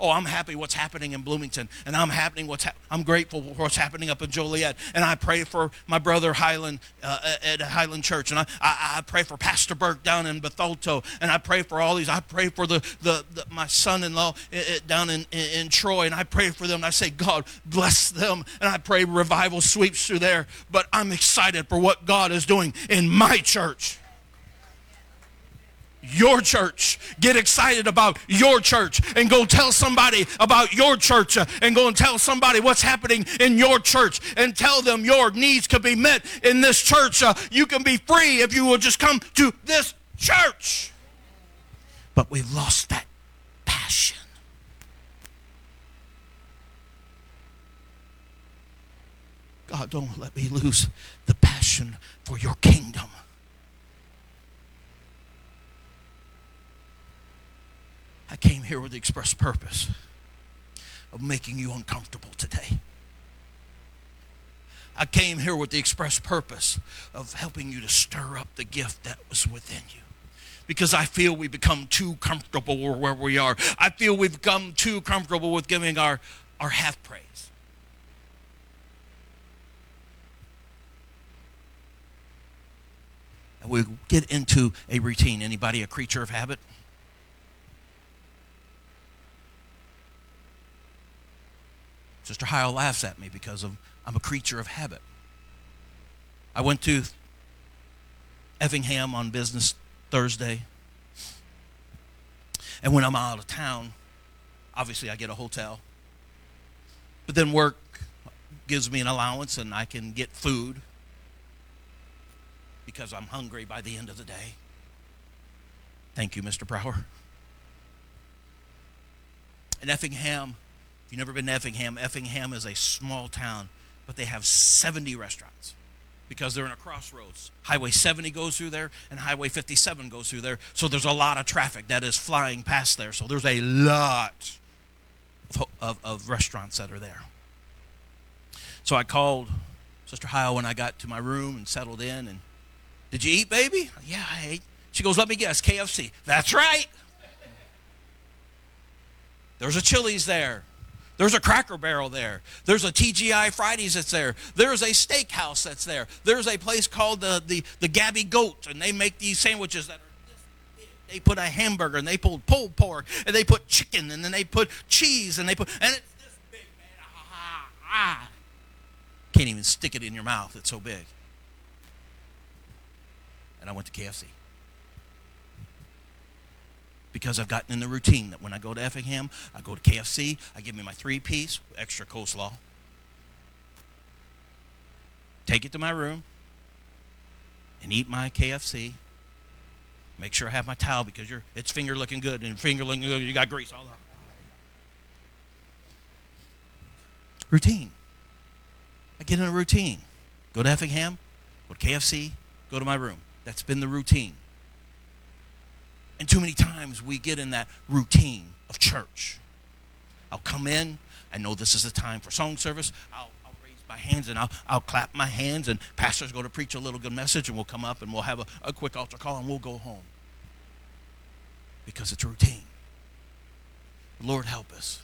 Oh, 0.00 0.10
I'm 0.10 0.24
happy 0.24 0.54
what's 0.54 0.74
happening 0.74 1.12
in 1.12 1.22
Bloomington, 1.22 1.68
and 1.84 1.94
I'm 1.94 2.08
happening 2.08 2.46
what's 2.46 2.64
ha- 2.64 2.72
I'm 2.90 3.02
grateful 3.02 3.42
for 3.42 3.62
what's 3.62 3.76
happening 3.76 4.10
up 4.10 4.22
in 4.22 4.30
Joliet, 4.30 4.76
and 4.94 5.04
I 5.04 5.14
pray 5.14 5.44
for 5.44 5.70
my 5.86 5.98
brother 5.98 6.32
Highland 6.32 6.80
uh, 7.02 7.36
at 7.44 7.60
Highland 7.60 8.04
Church, 8.04 8.30
and 8.30 8.40
I, 8.40 8.46
I, 8.60 8.94
I, 8.96 9.00
pray 9.02 9.22
for 9.22 9.36
Pastor 9.36 9.74
Burke 9.74 10.02
down 10.02 10.26
in 10.26 10.40
Bethalto, 10.40 11.04
and 11.20 11.30
I 11.30 11.38
pray 11.38 11.62
for 11.62 11.80
all 11.80 11.96
these. 11.96 12.08
I 12.08 12.20
pray 12.20 12.48
for 12.48 12.66
the, 12.66 12.80
the, 13.02 13.24
the 13.34 13.44
my 13.50 13.66
son-in-law 13.66 14.34
down 14.86 15.10
in, 15.10 15.26
in, 15.32 15.60
in 15.60 15.68
Troy, 15.68 16.06
and 16.06 16.14
I 16.14 16.24
pray 16.24 16.50
for 16.50 16.66
them. 16.66 16.76
And 16.76 16.86
I 16.86 16.90
say, 16.90 17.10
God 17.10 17.44
bless 17.66 18.10
them, 18.10 18.44
and 18.60 18.70
I 18.70 18.78
pray 18.78 19.04
revival 19.04 19.60
sweeps 19.60 20.06
through 20.06 20.20
there. 20.20 20.46
But 20.70 20.86
I'm 20.92 21.12
excited 21.12 21.68
for 21.68 21.78
what 21.78 22.06
God 22.06 22.32
is 22.32 22.46
doing 22.46 22.72
in 22.88 23.08
my 23.08 23.38
church 23.38 23.98
your 26.02 26.40
church. 26.40 26.98
Get 27.20 27.36
excited 27.36 27.86
about 27.86 28.18
your 28.28 28.60
church 28.60 29.00
and 29.16 29.28
go 29.28 29.44
tell 29.44 29.72
somebody 29.72 30.26
about 30.38 30.72
your 30.72 30.96
church 30.96 31.36
uh, 31.36 31.44
and 31.62 31.74
go 31.74 31.88
and 31.88 31.96
tell 31.96 32.18
somebody 32.18 32.60
what's 32.60 32.82
happening 32.82 33.26
in 33.38 33.58
your 33.58 33.78
church 33.78 34.20
and 34.36 34.56
tell 34.56 34.82
them 34.82 35.04
your 35.04 35.30
needs 35.30 35.66
can 35.66 35.82
be 35.82 35.94
met 35.94 36.24
in 36.42 36.60
this 36.60 36.80
church. 36.80 37.22
Uh, 37.22 37.34
you 37.50 37.66
can 37.66 37.82
be 37.82 37.96
free 37.96 38.40
if 38.40 38.54
you 38.54 38.64
will 38.64 38.78
just 38.78 38.98
come 38.98 39.20
to 39.34 39.52
this 39.64 39.94
church. 40.16 40.92
But 42.14 42.30
we've 42.30 42.52
lost 42.52 42.88
that 42.90 43.06
passion. 43.64 44.18
God, 49.68 49.90
don't 49.90 50.18
let 50.18 50.34
me 50.34 50.48
lose 50.48 50.88
the 51.26 51.34
passion 51.34 51.96
for 52.24 52.36
your 52.38 52.54
kingdom. 52.56 53.08
I 58.30 58.36
came 58.36 58.62
here 58.62 58.80
with 58.80 58.92
the 58.92 58.98
express 58.98 59.34
purpose 59.34 59.90
of 61.12 61.20
making 61.20 61.58
you 61.58 61.72
uncomfortable 61.72 62.30
today. 62.36 62.78
I 64.96 65.06
came 65.06 65.38
here 65.38 65.56
with 65.56 65.70
the 65.70 65.78
express 65.78 66.18
purpose 66.18 66.78
of 67.14 67.32
helping 67.32 67.72
you 67.72 67.80
to 67.80 67.88
stir 67.88 68.36
up 68.38 68.54
the 68.56 68.64
gift 68.64 69.02
that 69.04 69.18
was 69.28 69.46
within 69.48 69.82
you. 69.94 70.02
Because 70.66 70.94
I 70.94 71.04
feel 71.04 71.34
we 71.34 71.48
become 71.48 71.86
too 71.88 72.14
comfortable 72.16 72.76
where 72.96 73.14
we 73.14 73.38
are. 73.38 73.56
I 73.78 73.90
feel 73.90 74.16
we've 74.16 74.32
become 74.32 74.72
too 74.74 75.00
comfortable 75.00 75.52
with 75.52 75.66
giving 75.66 75.98
our, 75.98 76.20
our 76.60 76.68
half 76.68 77.02
praise. 77.02 77.50
And 83.62 83.70
we 83.70 83.84
get 84.08 84.30
into 84.30 84.72
a 84.88 85.00
routine. 85.00 85.42
Anybody 85.42 85.82
a 85.82 85.86
creature 85.86 86.22
of 86.22 86.30
habit? 86.30 86.60
Sister 92.24 92.46
Heil 92.46 92.72
laughs 92.72 93.02
at 93.04 93.18
me 93.18 93.28
because 93.28 93.64
of, 93.64 93.76
I'm 94.06 94.16
a 94.16 94.20
creature 94.20 94.60
of 94.60 94.66
habit. 94.68 95.00
I 96.54 96.60
went 96.60 96.82
to 96.82 97.02
Effingham 98.60 99.14
on 99.14 99.30
business 99.30 99.74
Thursday. 100.10 100.62
And 102.82 102.92
when 102.94 103.04
I'm 103.04 103.16
out 103.16 103.38
of 103.38 103.46
town, 103.46 103.94
obviously 104.74 105.10
I 105.10 105.16
get 105.16 105.30
a 105.30 105.34
hotel. 105.34 105.80
But 107.26 107.34
then 107.34 107.52
work 107.52 107.76
gives 108.66 108.90
me 108.90 109.00
an 109.00 109.06
allowance 109.06 109.58
and 109.58 109.74
I 109.74 109.84
can 109.84 110.12
get 110.12 110.30
food. 110.30 110.82
because 112.86 113.12
I'm 113.12 113.26
hungry 113.26 113.64
by 113.64 113.80
the 113.80 113.96
end 113.96 114.08
of 114.08 114.18
the 114.18 114.24
day. 114.24 114.54
Thank 116.16 116.34
you, 116.34 116.42
Mr. 116.42 116.66
Brower. 116.66 117.04
In 119.80 119.88
Effingham, 119.88 120.56
you've 121.10 121.18
never 121.18 121.32
been 121.32 121.46
to 121.46 121.52
Effingham, 121.52 121.98
Effingham 121.98 122.52
is 122.52 122.64
a 122.64 122.74
small 122.74 123.28
town, 123.28 123.68
but 124.06 124.16
they 124.16 124.24
have 124.24 124.44
70 124.44 125.16
restaurants 125.16 125.74
because 126.28 126.54
they're 126.54 126.64
in 126.64 126.70
a 126.70 126.76
crossroads. 126.76 127.50
Highway 127.62 127.90
70 127.90 128.30
goes 128.30 128.56
through 128.56 128.70
there, 128.70 128.90
and 129.10 129.18
Highway 129.18 129.48
57 129.48 130.08
goes 130.08 130.30
through 130.30 130.42
there. 130.42 130.58
So 130.74 130.86
there's 130.86 131.04
a 131.04 131.12
lot 131.12 131.38
of 131.38 131.44
traffic 131.44 131.88
that 131.88 132.04
is 132.04 132.16
flying 132.16 132.62
past 132.62 132.96
there. 132.98 133.12
So 133.12 133.26
there's 133.26 133.44
a 133.44 133.60
lot 133.60 134.56
of, 135.56 135.66
of, 135.82 135.98
of 136.04 136.28
restaurants 136.28 136.78
that 136.78 136.92
are 136.92 137.00
there. 137.00 137.22
So 138.84 138.94
I 138.94 139.02
called 139.02 139.48
Sister 140.06 140.28
Heil 140.28 140.54
when 140.54 140.64
I 140.64 140.72
got 140.72 140.98
to 141.00 141.08
my 141.08 141.18
room 141.18 141.56
and 141.56 141.66
settled 141.66 142.00
in. 142.00 142.28
And 142.28 142.40
did 143.10 143.24
you 143.24 143.32
eat, 143.32 143.50
baby? 143.50 143.90
Yeah, 144.06 144.24
I 144.30 144.46
ate. 144.46 144.62
She 144.92 145.02
goes, 145.02 145.18
let 145.18 145.28
me 145.28 145.36
guess, 145.36 145.60
KFC. 145.60 146.12
That's 146.24 146.54
right. 146.54 146.86
There's 149.58 149.76
a 149.76 149.82
Chili's 149.82 150.26
there. 150.26 150.64
There's 151.20 151.34
a 151.34 151.40
Cracker 151.40 151.76
Barrel 151.76 152.08
there. 152.08 152.40
There's 152.64 152.82
a 152.82 152.90
TGI 152.90 153.52
Fridays 153.52 153.92
that's 153.92 154.10
there. 154.10 154.36
There's 154.56 154.80
a 154.80 154.86
steakhouse 154.86 155.62
that's 155.62 155.84
there. 155.84 156.06
There's 156.24 156.48
a 156.48 156.56
place 156.56 156.86
called 156.86 157.20
the, 157.20 157.42
the, 157.46 157.62
the 157.78 157.88
Gabby 157.88 158.24
Goat, 158.24 158.66
and 158.66 158.80
they 158.80 158.90
make 158.90 159.18
these 159.18 159.38
sandwiches 159.38 159.86
that 159.88 159.98
are 159.98 160.76
they 161.12 161.20
put 161.20 161.36
a 161.36 161.42
hamburger 161.42 161.98
and 161.98 162.08
they 162.08 162.16
put 162.16 162.46
pulled 162.46 162.74
pork 162.74 163.04
and 163.26 163.36
they 163.36 163.44
put 163.44 163.68
chicken 163.68 164.10
and 164.10 164.24
then 164.24 164.32
they 164.32 164.44
put 164.44 164.70
cheese 164.88 165.38
and 165.38 165.46
they 165.46 165.54
put 165.54 165.68
and 165.82 165.92
it's 165.92 166.14
this 166.24 166.38
big 166.52 166.60
man 166.78 166.88
ah, 167.02 167.68
ah. 167.90 168.30
can't 169.32 169.48
even 169.48 169.64
stick 169.64 169.96
it 169.96 170.04
in 170.04 170.14
your 170.14 170.22
mouth 170.22 170.54
it's 170.54 170.70
so 170.70 170.78
big 170.78 171.04
and 173.60 173.68
i 173.68 173.72
went 173.72 173.92
to 173.92 173.92
kfc 173.92 174.22
because 177.12 177.38
I've 177.38 177.48
gotten 177.48 177.72
in 177.72 177.80
the 177.80 177.88
routine 177.88 178.30
that 178.30 178.42
when 178.42 178.52
I 178.52 178.58
go 178.58 178.74
to 178.74 178.82
Effingham, 178.82 179.30
I 179.54 179.60
go 179.60 179.74
to 179.74 179.80
KFC, 179.80 180.38
I 180.56 180.60
give 180.60 180.74
me 180.74 180.82
my 180.82 180.92
three 180.92 181.20
piece, 181.20 181.60
extra 181.76 182.06
coleslaw, 182.06 182.52
take 185.46 185.64
it 185.64 185.72
to 185.72 185.78
my 185.78 185.90
room, 185.90 186.22
and 187.82 187.92
eat 187.92 188.08
my 188.08 188.30
KFC. 188.30 188.92
Make 190.18 190.34
sure 190.34 190.48
I 190.48 190.50
have 190.50 190.66
my 190.66 190.74
towel 190.74 191.04
because 191.04 191.30
you're, 191.30 191.42
it's 191.54 191.72
finger 191.72 191.96
looking 191.96 192.20
good 192.20 192.42
and 192.42 192.58
finger 192.58 192.84
looking 192.84 193.02
good. 193.02 193.22
You 193.22 193.32
got 193.32 193.48
grease 193.48 193.72
all 193.72 193.80
over. 193.80 193.90
Routine. 197.50 197.90
I 199.18 199.24
get 199.24 199.38
in 199.38 199.46
a 199.46 199.50
routine. 199.50 199.98
Go 200.52 200.62
to 200.62 200.68
Effingham, 200.68 201.18
go 201.68 201.74
to 201.74 201.86
KFC, 201.86 202.32
go 202.70 202.78
to 202.78 202.84
my 202.84 202.94
room. 202.94 203.18
That's 203.44 203.62
been 203.62 203.80
the 203.80 203.88
routine. 203.88 204.34
And 206.20 206.28
too 206.28 206.38
many 206.38 206.52
times 206.52 207.02
we 207.02 207.18
get 207.18 207.38
in 207.38 207.50
that 207.50 207.66
routine 207.88 208.52
of 208.68 208.78
church. 208.78 209.38
I'll 210.30 210.38
come 210.38 210.66
in. 210.66 210.98
I 211.32 211.38
know 211.38 211.54
this 211.54 211.74
is 211.74 211.82
the 211.82 211.90
time 211.90 212.20
for 212.20 212.30
song 212.30 212.58
service. 212.58 212.92
I'll, 213.10 213.30
I'll 213.44 213.54
raise 213.64 213.82
my 213.88 213.96
hands 213.96 214.28
and 214.28 214.38
I'll, 214.38 214.50
I'll 214.68 214.82
clap 214.82 215.14
my 215.14 215.26
hands, 215.26 215.66
and 215.66 215.80
pastor's 215.96 216.30
going 216.30 216.44
to 216.44 216.50
preach 216.50 216.74
a 216.74 216.78
little 216.78 217.00
good 217.00 217.14
message, 217.14 217.48
and 217.48 217.56
we'll 217.56 217.64
come 217.64 217.86
up 217.86 218.02
and 218.02 218.12
we'll 218.12 218.22
have 218.22 218.38
a, 218.38 218.46
a 218.62 218.72
quick 218.72 218.96
altar 218.96 219.16
call 219.16 219.38
and 219.38 219.48
we'll 219.48 219.58
go 219.58 219.78
home. 219.78 220.02
Because 221.86 222.12
it's 222.12 222.22
routine. 222.22 222.64
Lord, 224.22 224.44
help 224.44 224.72
us. 224.74 225.02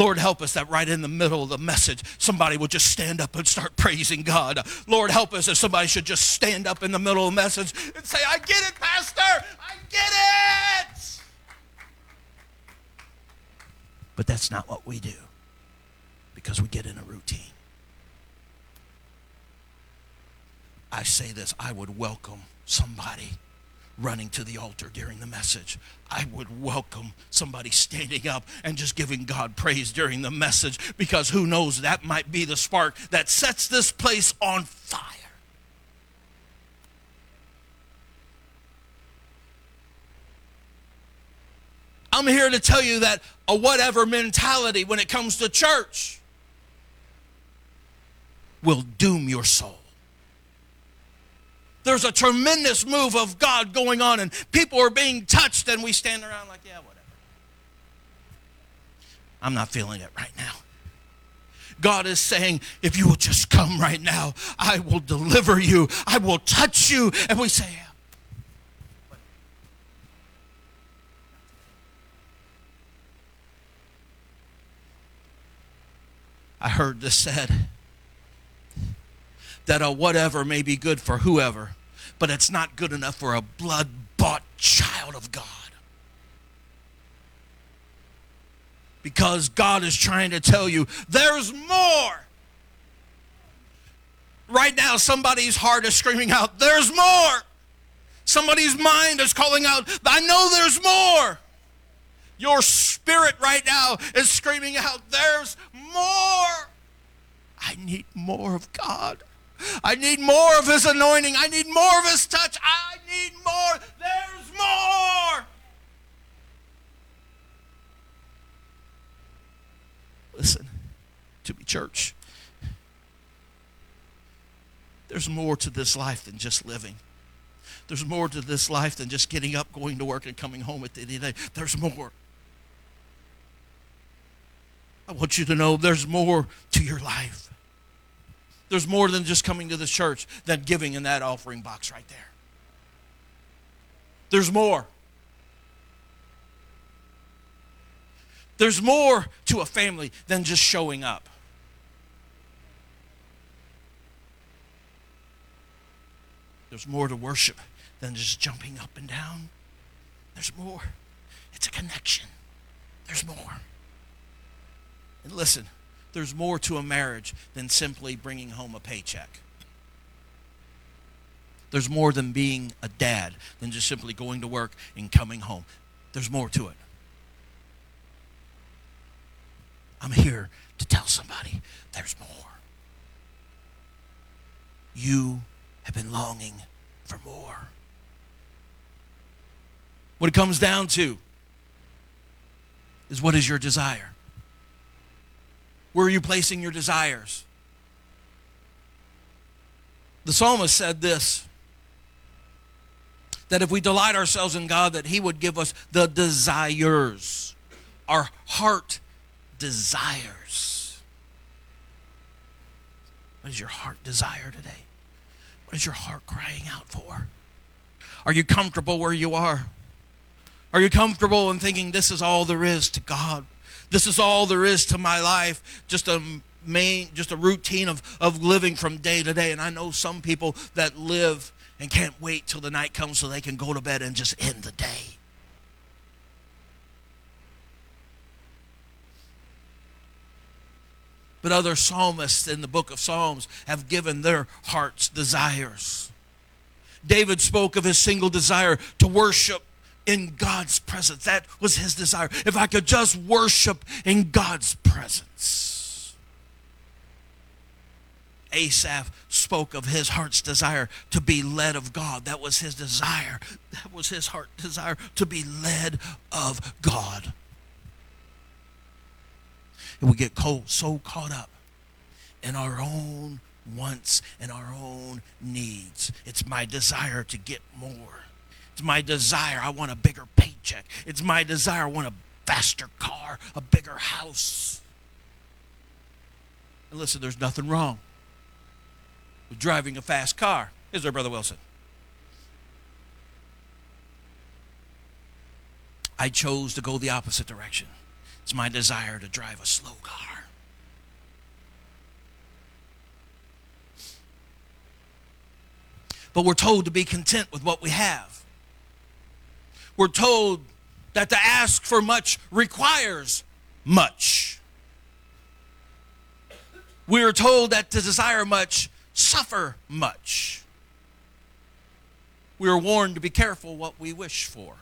Lord, 0.00 0.16
help 0.16 0.40
us 0.40 0.54
that 0.54 0.70
right 0.70 0.88
in 0.88 1.02
the 1.02 1.08
middle 1.08 1.42
of 1.42 1.50
the 1.50 1.58
message, 1.58 2.00
somebody 2.16 2.56
would 2.56 2.70
just 2.70 2.90
stand 2.90 3.20
up 3.20 3.36
and 3.36 3.46
start 3.46 3.76
praising 3.76 4.22
God. 4.22 4.66
Lord, 4.86 5.10
help 5.10 5.34
us 5.34 5.46
if 5.46 5.58
somebody 5.58 5.88
should 5.88 6.06
just 6.06 6.30
stand 6.30 6.66
up 6.66 6.82
in 6.82 6.90
the 6.90 6.98
middle 6.98 7.28
of 7.28 7.34
the 7.34 7.36
message 7.36 7.74
and 7.94 8.02
say, 8.06 8.18
I 8.26 8.38
get 8.38 8.66
it, 8.66 8.80
Pastor. 8.80 9.20
I 9.20 9.74
get 9.90 10.10
it. 10.10 11.20
But 14.16 14.26
that's 14.26 14.50
not 14.50 14.70
what 14.70 14.86
we 14.86 15.00
do 15.00 15.12
because 16.34 16.62
we 16.62 16.68
get 16.68 16.86
in 16.86 16.96
a 16.96 17.02
routine. 17.02 17.52
I 20.90 21.02
say 21.02 21.30
this 21.32 21.54
I 21.60 21.72
would 21.72 21.98
welcome 21.98 22.40
somebody 22.64 23.32
running 24.00 24.28
to 24.30 24.44
the 24.44 24.58
altar 24.58 24.90
during 24.92 25.20
the 25.20 25.26
message. 25.26 25.78
I 26.10 26.26
would 26.32 26.62
welcome 26.62 27.12
somebody 27.30 27.70
standing 27.70 28.26
up 28.26 28.46
and 28.64 28.76
just 28.76 28.96
giving 28.96 29.24
God 29.24 29.56
praise 29.56 29.92
during 29.92 30.22
the 30.22 30.30
message 30.30 30.96
because 30.96 31.30
who 31.30 31.46
knows, 31.46 31.82
that 31.82 32.04
might 32.04 32.32
be 32.32 32.44
the 32.44 32.56
spark 32.56 32.96
that 33.10 33.28
sets 33.28 33.68
this 33.68 33.92
place 33.92 34.34
on 34.40 34.64
fire. 34.64 35.16
I'm 42.12 42.26
here 42.26 42.50
to 42.50 42.58
tell 42.58 42.82
you 42.82 43.00
that 43.00 43.22
a 43.46 43.54
whatever 43.54 44.04
mentality 44.04 44.84
when 44.84 44.98
it 44.98 45.08
comes 45.08 45.36
to 45.38 45.48
church 45.48 46.20
will 48.62 48.82
doom 48.82 49.28
your 49.28 49.44
soul. 49.44 49.79
There's 51.82 52.04
a 52.04 52.12
tremendous 52.12 52.86
move 52.86 53.16
of 53.16 53.38
God 53.38 53.72
going 53.72 54.02
on, 54.02 54.20
and 54.20 54.32
people 54.52 54.78
are 54.80 54.90
being 54.90 55.24
touched, 55.24 55.68
and 55.68 55.82
we 55.82 55.92
stand 55.92 56.22
around 56.22 56.48
like, 56.48 56.60
yeah, 56.64 56.78
whatever. 56.78 57.00
I'm 59.40 59.54
not 59.54 59.68
feeling 59.68 60.00
it 60.00 60.10
right 60.16 60.32
now. 60.36 60.52
God 61.80 62.06
is 62.06 62.20
saying, 62.20 62.60
if 62.82 62.98
you 62.98 63.08
will 63.08 63.16
just 63.16 63.48
come 63.48 63.80
right 63.80 64.00
now, 64.00 64.34
I 64.58 64.80
will 64.80 65.00
deliver 65.00 65.58
you, 65.58 65.88
I 66.06 66.18
will 66.18 66.38
touch 66.38 66.90
you. 66.90 67.10
And 67.28 67.40
we 67.40 67.48
say, 67.48 67.66
yeah. 67.72 67.86
I 76.60 76.68
heard 76.68 77.00
this 77.00 77.14
said 77.14 77.50
that 79.70 79.82
a 79.82 79.92
whatever 79.92 80.44
may 80.44 80.62
be 80.62 80.76
good 80.76 81.00
for 81.00 81.18
whoever, 81.18 81.76
but 82.18 82.28
it's 82.28 82.50
not 82.50 82.74
good 82.74 82.92
enough 82.92 83.14
for 83.14 83.36
a 83.36 83.40
blood 83.40 83.86
bought 84.16 84.42
child 84.56 85.14
of 85.14 85.30
God. 85.30 85.44
Because 89.04 89.48
God 89.48 89.84
is 89.84 89.96
trying 89.96 90.30
to 90.30 90.40
tell 90.40 90.68
you 90.68 90.88
there's 91.08 91.54
more. 91.54 92.24
Right 94.48 94.76
now, 94.76 94.96
somebody's 94.96 95.54
heart 95.54 95.84
is 95.84 95.94
screaming 95.94 96.32
out, 96.32 96.58
There's 96.58 96.92
more. 96.92 97.42
Somebody's 98.24 98.76
mind 98.76 99.20
is 99.20 99.32
calling 99.32 99.66
out, 99.66 99.88
I 100.04 100.18
know 100.18 100.48
there's 100.50 100.82
more. 100.82 101.38
Your 102.38 102.60
spirit 102.60 103.36
right 103.40 103.64
now 103.64 103.98
is 104.16 104.28
screaming 104.28 104.76
out, 104.76 105.00
There's 105.10 105.56
more. 105.72 106.66
I 107.60 107.76
need 107.78 108.06
more 108.16 108.56
of 108.56 108.72
God. 108.72 109.22
I 109.82 109.94
need 109.94 110.20
more 110.20 110.58
of 110.58 110.66
his 110.66 110.86
anointing. 110.86 111.34
I 111.36 111.48
need 111.48 111.66
more 111.66 111.98
of 111.98 112.04
his 112.06 112.26
touch. 112.26 112.56
I 112.62 112.96
need 113.08 113.32
more. 113.44 113.88
There's 113.98 114.52
more. 114.58 115.46
Listen 120.36 120.68
to 121.44 121.54
me, 121.54 121.64
church. 121.64 122.14
There's 125.08 125.28
more 125.28 125.56
to 125.56 125.70
this 125.70 125.96
life 125.96 126.24
than 126.24 126.38
just 126.38 126.64
living. 126.64 126.96
There's 127.88 128.04
more 128.04 128.28
to 128.28 128.40
this 128.40 128.70
life 128.70 128.94
than 128.94 129.08
just 129.08 129.28
getting 129.28 129.56
up, 129.56 129.72
going 129.72 129.98
to 129.98 130.04
work, 130.04 130.24
and 130.24 130.36
coming 130.36 130.60
home 130.60 130.84
at 130.84 130.94
the 130.94 131.00
end 131.00 131.10
of 131.10 131.20
the 131.20 131.32
day. 131.32 131.38
There's 131.54 131.76
more. 131.76 132.12
I 135.08 135.12
want 135.12 135.36
you 135.38 135.44
to 135.46 135.56
know 135.56 135.76
there's 135.76 136.06
more 136.06 136.46
to 136.70 136.84
your 136.84 137.00
life. 137.00 137.52
There's 138.70 138.86
more 138.86 139.08
than 139.08 139.24
just 139.24 139.44
coming 139.44 139.68
to 139.68 139.76
the 139.76 139.84
church 139.84 140.26
than 140.46 140.62
giving 140.62 140.94
in 140.94 141.02
that 141.02 141.22
offering 141.22 141.60
box 141.60 141.92
right 141.92 142.06
there. 142.08 142.28
There's 144.30 144.50
more. 144.50 144.86
There's 148.58 148.80
more 148.80 149.26
to 149.46 149.60
a 149.60 149.66
family 149.66 150.12
than 150.28 150.44
just 150.44 150.62
showing 150.62 151.02
up. 151.02 151.28
There's 156.68 156.86
more 156.86 157.08
to 157.08 157.16
worship 157.16 157.56
than 157.98 158.14
just 158.14 158.38
jumping 158.38 158.78
up 158.78 158.90
and 158.96 159.08
down. 159.08 159.48
There's 160.34 160.56
more. 160.56 160.82
It's 161.52 161.66
a 161.66 161.70
connection. 161.70 162.28
There's 163.08 163.26
more. 163.26 163.60
And 165.24 165.32
listen, 165.32 165.66
there's 166.12 166.34
more 166.34 166.58
to 166.60 166.76
a 166.76 166.82
marriage 166.82 167.34
than 167.54 167.68
simply 167.68 168.16
bringing 168.16 168.50
home 168.50 168.74
a 168.74 168.80
paycheck. 168.80 169.40
There's 171.70 171.88
more 171.88 172.12
than 172.12 172.32
being 172.32 172.72
a 172.82 172.88
dad 172.88 173.34
than 173.60 173.70
just 173.70 173.86
simply 173.86 174.12
going 174.12 174.40
to 174.40 174.48
work 174.48 174.72
and 174.96 175.10
coming 175.10 175.40
home. 175.40 175.64
There's 176.12 176.30
more 176.30 176.48
to 176.50 176.68
it. 176.68 176.74
I'm 180.00 180.12
here 180.12 180.48
to 180.78 180.86
tell 180.86 181.06
somebody 181.06 181.60
there's 181.92 182.16
more. 182.18 182.28
You 184.94 185.42
have 185.84 185.94
been 185.94 186.10
longing 186.10 186.54
for 187.04 187.20
more. 187.24 187.68
What 190.18 190.28
it 190.28 190.34
comes 190.34 190.58
down 190.58 190.88
to 190.88 191.18
is 193.08 193.22
what 193.22 193.34
is 193.34 193.48
your 193.48 193.58
desire? 193.58 194.10
Where 195.92 196.06
are 196.06 196.10
you 196.10 196.20
placing 196.20 196.62
your 196.62 196.70
desires? 196.70 197.44
The 200.24 200.32
psalmist 200.32 200.76
said 200.76 201.00
this 201.00 201.46
that 203.48 203.62
if 203.62 203.70
we 203.70 203.80
delight 203.80 204.14
ourselves 204.14 204.54
in 204.54 204.68
God, 204.68 204.92
that 204.92 205.06
He 205.06 205.18
would 205.18 205.40
give 205.40 205.58
us 205.58 205.74
the 205.90 206.06
desires. 206.06 207.56
Our 208.08 208.28
heart 208.46 209.00
desires. 209.58 211.00
What 213.40 213.50
does 213.50 213.58
your 213.58 213.68
heart 213.68 214.02
desire 214.04 214.52
today? 214.52 214.84
What 215.66 215.74
is 215.74 215.84
your 215.84 215.94
heart 215.94 216.26
crying 216.26 216.62
out 216.70 216.88
for? 216.88 217.26
Are 218.24 218.32
you 218.32 218.44
comfortable 218.44 218.98
where 218.98 219.12
you 219.12 219.34
are? 219.34 219.66
Are 220.72 220.80
you 220.80 220.90
comfortable 220.90 221.50
in 221.50 221.58
thinking 221.58 221.90
this 221.90 222.10
is 222.10 222.22
all 222.22 222.44
there 222.44 222.64
is 222.64 222.88
to 222.90 223.00
God? 223.00 223.46
This 223.90 224.06
is 224.06 224.18
all 224.18 224.46
there 224.46 224.64
is 224.64 224.86
to 224.86 224.98
my 224.98 225.20
life. 225.20 225.82
Just 225.88 226.08
a 226.08 226.22
main, 226.64 227.08
just 227.14 227.32
a 227.32 227.36
routine 227.36 227.88
of, 227.88 228.02
of 228.20 228.42
living 228.42 228.76
from 228.76 228.98
day 228.98 229.22
to 229.22 229.34
day. 229.34 229.52
And 229.52 229.60
I 229.60 229.70
know 229.70 229.90
some 229.90 230.22
people 230.22 230.54
that 230.74 230.96
live 230.96 231.52
and 231.78 231.90
can't 231.90 232.20
wait 232.20 232.46
till 232.46 232.60
the 232.60 232.70
night 232.70 232.94
comes 232.94 233.18
so 233.18 233.28
they 233.28 233.40
can 233.40 233.56
go 233.56 233.72
to 233.72 233.80
bed 233.80 234.02
and 234.02 234.14
just 234.14 234.34
end 234.44 234.62
the 234.62 234.72
day. 234.72 235.18
But 241.42 241.52
other 241.52 241.74
psalmists 241.74 242.46
in 242.46 242.60
the 242.60 242.68
book 242.68 242.90
of 242.90 243.00
Psalms 243.00 243.48
have 243.66 243.88
given 243.88 244.20
their 244.20 244.46
heart's 244.64 245.08
desires. 245.08 246.12
David 247.06 247.40
spoke 247.40 247.76
of 247.76 247.84
his 247.84 247.98
single 247.98 248.28
desire 248.28 248.78
to 248.98 249.08
worship 249.08 249.62
in 250.06 250.34
God's 250.36 250.78
presence. 250.78 251.24
That 251.24 251.46
was 251.60 251.76
his 251.76 251.94
desire. 251.94 252.28
If 252.46 252.56
I 252.56 252.66
could 252.66 252.86
just 252.86 253.16
worship 253.16 253.84
in 254.04 254.30
God's 254.30 254.74
presence. 254.76 256.14
Asaph 258.52 259.12
spoke 259.28 259.74
of 259.74 259.86
his 259.86 260.10
heart's 260.10 260.42
desire 260.42 260.88
to 261.10 261.20
be 261.20 261.42
led 261.42 261.76
of 261.76 261.92
God. 261.92 262.24
That 262.24 262.40
was 262.40 262.58
his 262.58 262.74
desire. 262.74 263.38
That 263.72 263.92
was 263.92 264.08
his 264.08 264.28
heart 264.28 264.48
desire 264.56 264.96
to 265.14 265.26
be 265.26 265.44
led 265.44 266.00
of 266.32 266.74
God. 266.82 267.32
And 270.00 270.10
we 270.10 270.16
get 270.16 270.34
cold, 270.34 270.68
so 270.68 271.00
caught 271.04 271.32
up 271.32 271.50
in 272.42 272.56
our 272.56 272.80
own 272.80 273.40
wants 273.76 274.22
and 274.40 274.50
our 274.50 274.74
own 274.74 275.22
needs. 275.40 276.10
It's 276.24 276.46
my 276.46 276.64
desire 276.64 277.22
to 277.24 277.38
get 277.38 277.60
more. 277.76 278.24
It's 278.72 278.82
my 278.82 279.02
desire. 279.02 279.60
I 279.62 279.70
want 279.70 279.90
a 279.90 279.96
bigger 279.96 280.24
paycheck. 280.36 280.86
It's 281.06 281.22
my 281.22 281.44
desire. 281.44 281.84
I 281.84 281.86
want 281.86 282.08
a 282.08 282.12
faster 282.46 282.88
car, 282.98 283.38
a 283.54 283.60
bigger 283.60 283.96
house. 283.96 284.80
And 286.90 286.98
listen, 286.98 287.20
there's 287.20 287.40
nothing 287.40 287.68
wrong 287.68 287.98
with 289.48 289.58
driving 289.58 289.96
a 289.96 290.02
fast 290.02 290.36
car. 290.36 290.72
Is 290.92 291.02
there, 291.02 291.12
Brother 291.12 291.30
Wilson? 291.30 291.58
I 296.18 296.28
chose 296.28 296.74
to 296.74 296.80
go 296.80 296.98
the 296.98 297.10
opposite 297.10 297.46
direction. 297.46 297.88
It's 298.42 298.54
my 298.54 298.68
desire 298.68 299.18
to 299.18 299.28
drive 299.28 299.62
a 299.62 299.66
slow 299.66 299.96
car. 300.02 300.44
But 306.32 306.44
we're 306.44 306.54
told 306.54 306.84
to 306.84 306.90
be 306.90 307.04
content 307.04 307.48
with 307.52 307.64
what 307.64 307.80
we 307.80 307.90
have 307.90 308.39
we're 309.96 310.08
told 310.08 310.64
that 311.12 311.28
to 311.30 311.36
ask 311.42 311.82
for 311.82 312.00
much 312.00 312.38
requires 312.50 313.44
much. 313.84 314.60
We 317.06 317.22
are 317.24 317.32
told 317.32 317.72
that 317.72 317.90
to 317.90 318.00
desire 318.00 318.44
much, 318.44 318.88
suffer 319.14 319.76
much. 319.88 320.62
We 322.58 322.68
are 322.68 322.78
warned 322.78 323.14
to 323.16 323.20
be 323.20 323.30
careful 323.30 323.76
what 323.76 323.94
we 323.98 324.12
wish 324.12 324.44
for. 324.44 324.74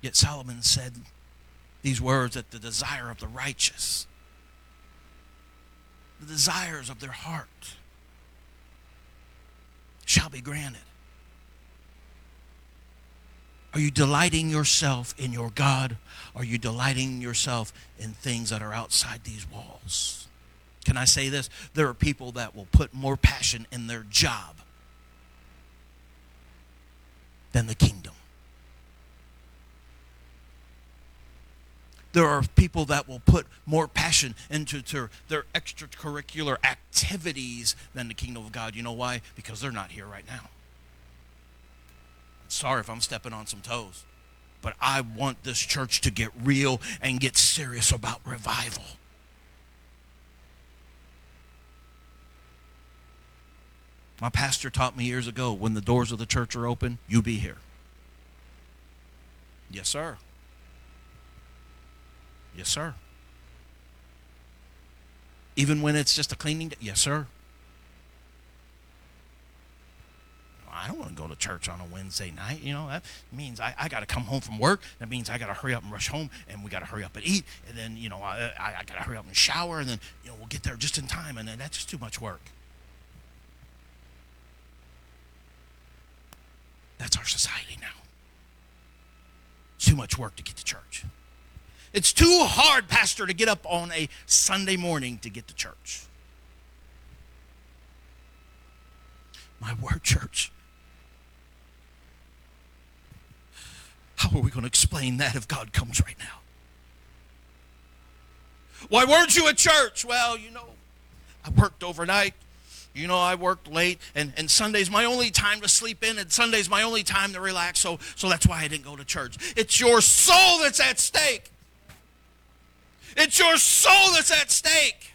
Yet 0.00 0.16
Solomon 0.16 0.62
said 0.62 0.94
these 1.82 2.00
words 2.00 2.34
that 2.34 2.50
the 2.50 2.58
desire 2.58 3.10
of 3.10 3.20
the 3.20 3.28
righteous, 3.28 4.06
the 6.20 6.26
desires 6.26 6.90
of 6.90 7.00
their 7.00 7.12
heart, 7.12 7.76
shall 10.04 10.28
be 10.28 10.40
granted. 10.40 10.82
Are 13.74 13.80
you 13.80 13.90
delighting 13.90 14.50
yourself 14.50 15.14
in 15.18 15.32
your 15.32 15.50
God? 15.50 15.96
Are 16.36 16.44
you 16.44 16.58
delighting 16.58 17.20
yourself 17.20 17.72
in 17.98 18.12
things 18.12 18.50
that 18.50 18.62
are 18.62 18.72
outside 18.72 19.24
these 19.24 19.46
walls? 19.50 20.28
Can 20.84 20.96
I 20.96 21.04
say 21.04 21.28
this? 21.28 21.50
There 21.74 21.88
are 21.88 21.94
people 21.94 22.32
that 22.32 22.54
will 22.54 22.68
put 22.70 22.94
more 22.94 23.16
passion 23.16 23.66
in 23.72 23.88
their 23.88 24.04
job 24.08 24.56
than 27.52 27.66
the 27.66 27.74
kingdom. 27.74 28.13
There 32.14 32.28
are 32.28 32.42
people 32.54 32.84
that 32.86 33.08
will 33.08 33.20
put 33.26 33.44
more 33.66 33.88
passion 33.88 34.36
into 34.48 34.80
their, 34.80 35.10
their 35.28 35.44
extracurricular 35.52 36.56
activities 36.64 37.74
than 37.92 38.08
the 38.08 38.14
kingdom 38.14 38.46
of 38.46 38.52
God. 38.52 38.76
You 38.76 38.84
know 38.84 38.92
why? 38.92 39.20
Because 39.34 39.60
they're 39.60 39.72
not 39.72 39.90
here 39.90 40.06
right 40.06 40.26
now. 40.26 40.48
Sorry 42.46 42.80
if 42.80 42.88
I'm 42.88 43.00
stepping 43.00 43.32
on 43.32 43.46
some 43.46 43.60
toes, 43.60 44.04
but 44.62 44.74
I 44.80 45.00
want 45.00 45.42
this 45.42 45.58
church 45.58 46.00
to 46.02 46.10
get 46.10 46.30
real 46.42 46.80
and 47.02 47.18
get 47.18 47.36
serious 47.36 47.90
about 47.90 48.20
revival. 48.24 48.84
My 54.20 54.30
pastor 54.30 54.70
taught 54.70 54.96
me 54.96 55.04
years 55.04 55.26
ago 55.26 55.52
when 55.52 55.74
the 55.74 55.80
doors 55.80 56.12
of 56.12 56.20
the 56.20 56.26
church 56.26 56.54
are 56.54 56.68
open, 56.68 56.98
you 57.08 57.20
be 57.22 57.38
here. 57.38 57.56
Yes, 59.68 59.88
sir. 59.88 60.18
Yes, 62.56 62.68
sir. 62.68 62.94
Even 65.56 65.82
when 65.82 65.96
it's 65.96 66.14
just 66.14 66.32
a 66.32 66.36
cleaning 66.36 66.68
day? 66.68 66.76
Yes, 66.80 67.00
sir. 67.00 67.26
I 70.76 70.88
don't 70.88 70.98
want 70.98 71.16
to 71.16 71.22
go 71.22 71.28
to 71.28 71.36
church 71.36 71.68
on 71.68 71.80
a 71.80 71.84
Wednesday 71.84 72.32
night. 72.32 72.60
You 72.60 72.72
know, 72.72 72.88
that 72.88 73.04
means 73.32 73.60
I, 73.60 73.74
I 73.78 73.88
got 73.88 74.00
to 74.00 74.06
come 74.06 74.24
home 74.24 74.40
from 74.40 74.58
work. 74.58 74.82
That 74.98 75.08
means 75.08 75.30
I 75.30 75.38
got 75.38 75.46
to 75.46 75.54
hurry 75.54 75.72
up 75.72 75.84
and 75.84 75.92
rush 75.92 76.08
home, 76.08 76.30
and 76.48 76.64
we 76.64 76.70
got 76.70 76.80
to 76.80 76.84
hurry 76.84 77.04
up 77.04 77.14
and 77.16 77.24
eat. 77.24 77.44
And 77.68 77.78
then, 77.78 77.96
you 77.96 78.08
know, 78.08 78.18
I, 78.18 78.52
I, 78.58 78.74
I 78.80 78.84
got 78.84 78.96
to 78.96 79.02
hurry 79.02 79.16
up 79.16 79.24
and 79.24 79.36
shower, 79.36 79.78
and 79.78 79.88
then, 79.88 80.00
you 80.24 80.30
know, 80.30 80.36
we'll 80.36 80.48
get 80.48 80.64
there 80.64 80.76
just 80.76 80.98
in 80.98 81.06
time. 81.06 81.38
And 81.38 81.48
then 81.48 81.58
that's 81.58 81.76
just 81.76 81.88
too 81.88 81.98
much 81.98 82.20
work. 82.20 82.40
That's 86.98 87.16
our 87.16 87.24
society 87.24 87.78
now. 87.80 88.02
It's 89.76 89.86
too 89.86 89.96
much 89.96 90.18
work 90.18 90.36
to 90.36 90.42
get 90.42 90.56
to 90.56 90.64
church. 90.64 91.04
It's 91.94 92.12
too 92.12 92.40
hard, 92.42 92.88
Pastor, 92.88 93.24
to 93.24 93.32
get 93.32 93.48
up 93.48 93.64
on 93.64 93.92
a 93.92 94.08
Sunday 94.26 94.76
morning 94.76 95.18
to 95.18 95.30
get 95.30 95.46
to 95.46 95.54
church. 95.54 96.02
My 99.60 99.74
word, 99.80 100.02
church. 100.02 100.50
How 104.16 104.36
are 104.36 104.42
we 104.42 104.50
going 104.50 104.62
to 104.62 104.66
explain 104.66 105.18
that 105.18 105.36
if 105.36 105.46
God 105.46 105.72
comes 105.72 106.00
right 106.04 106.16
now? 106.18 106.40
Why 108.88 109.04
weren't 109.04 109.36
you 109.36 109.46
at 109.46 109.56
church? 109.56 110.04
Well, 110.04 110.36
you 110.36 110.50
know, 110.50 110.66
I 111.44 111.50
worked 111.50 111.84
overnight. 111.84 112.34
You 112.92 113.06
know, 113.06 113.18
I 113.18 113.34
worked 113.34 113.70
late, 113.70 113.98
and, 114.14 114.32
and 114.36 114.48
Sunday's 114.48 114.88
my 114.88 115.04
only 115.04 115.30
time 115.30 115.60
to 115.62 115.68
sleep 115.68 116.04
in, 116.04 116.16
and 116.16 116.30
Sunday's 116.30 116.70
my 116.70 116.82
only 116.82 117.02
time 117.02 117.32
to 117.32 117.40
relax, 117.40 117.80
so, 117.80 117.98
so 118.14 118.28
that's 118.28 118.46
why 118.46 118.60
I 118.60 118.68
didn't 118.68 118.84
go 118.84 118.94
to 118.94 119.04
church. 119.04 119.36
It's 119.56 119.80
your 119.80 120.00
soul 120.00 120.60
that's 120.62 120.78
at 120.78 121.00
stake. 121.00 121.50
It's 123.16 123.38
your 123.38 123.56
soul 123.56 124.12
that's 124.12 124.30
at 124.30 124.50
stake. 124.50 125.14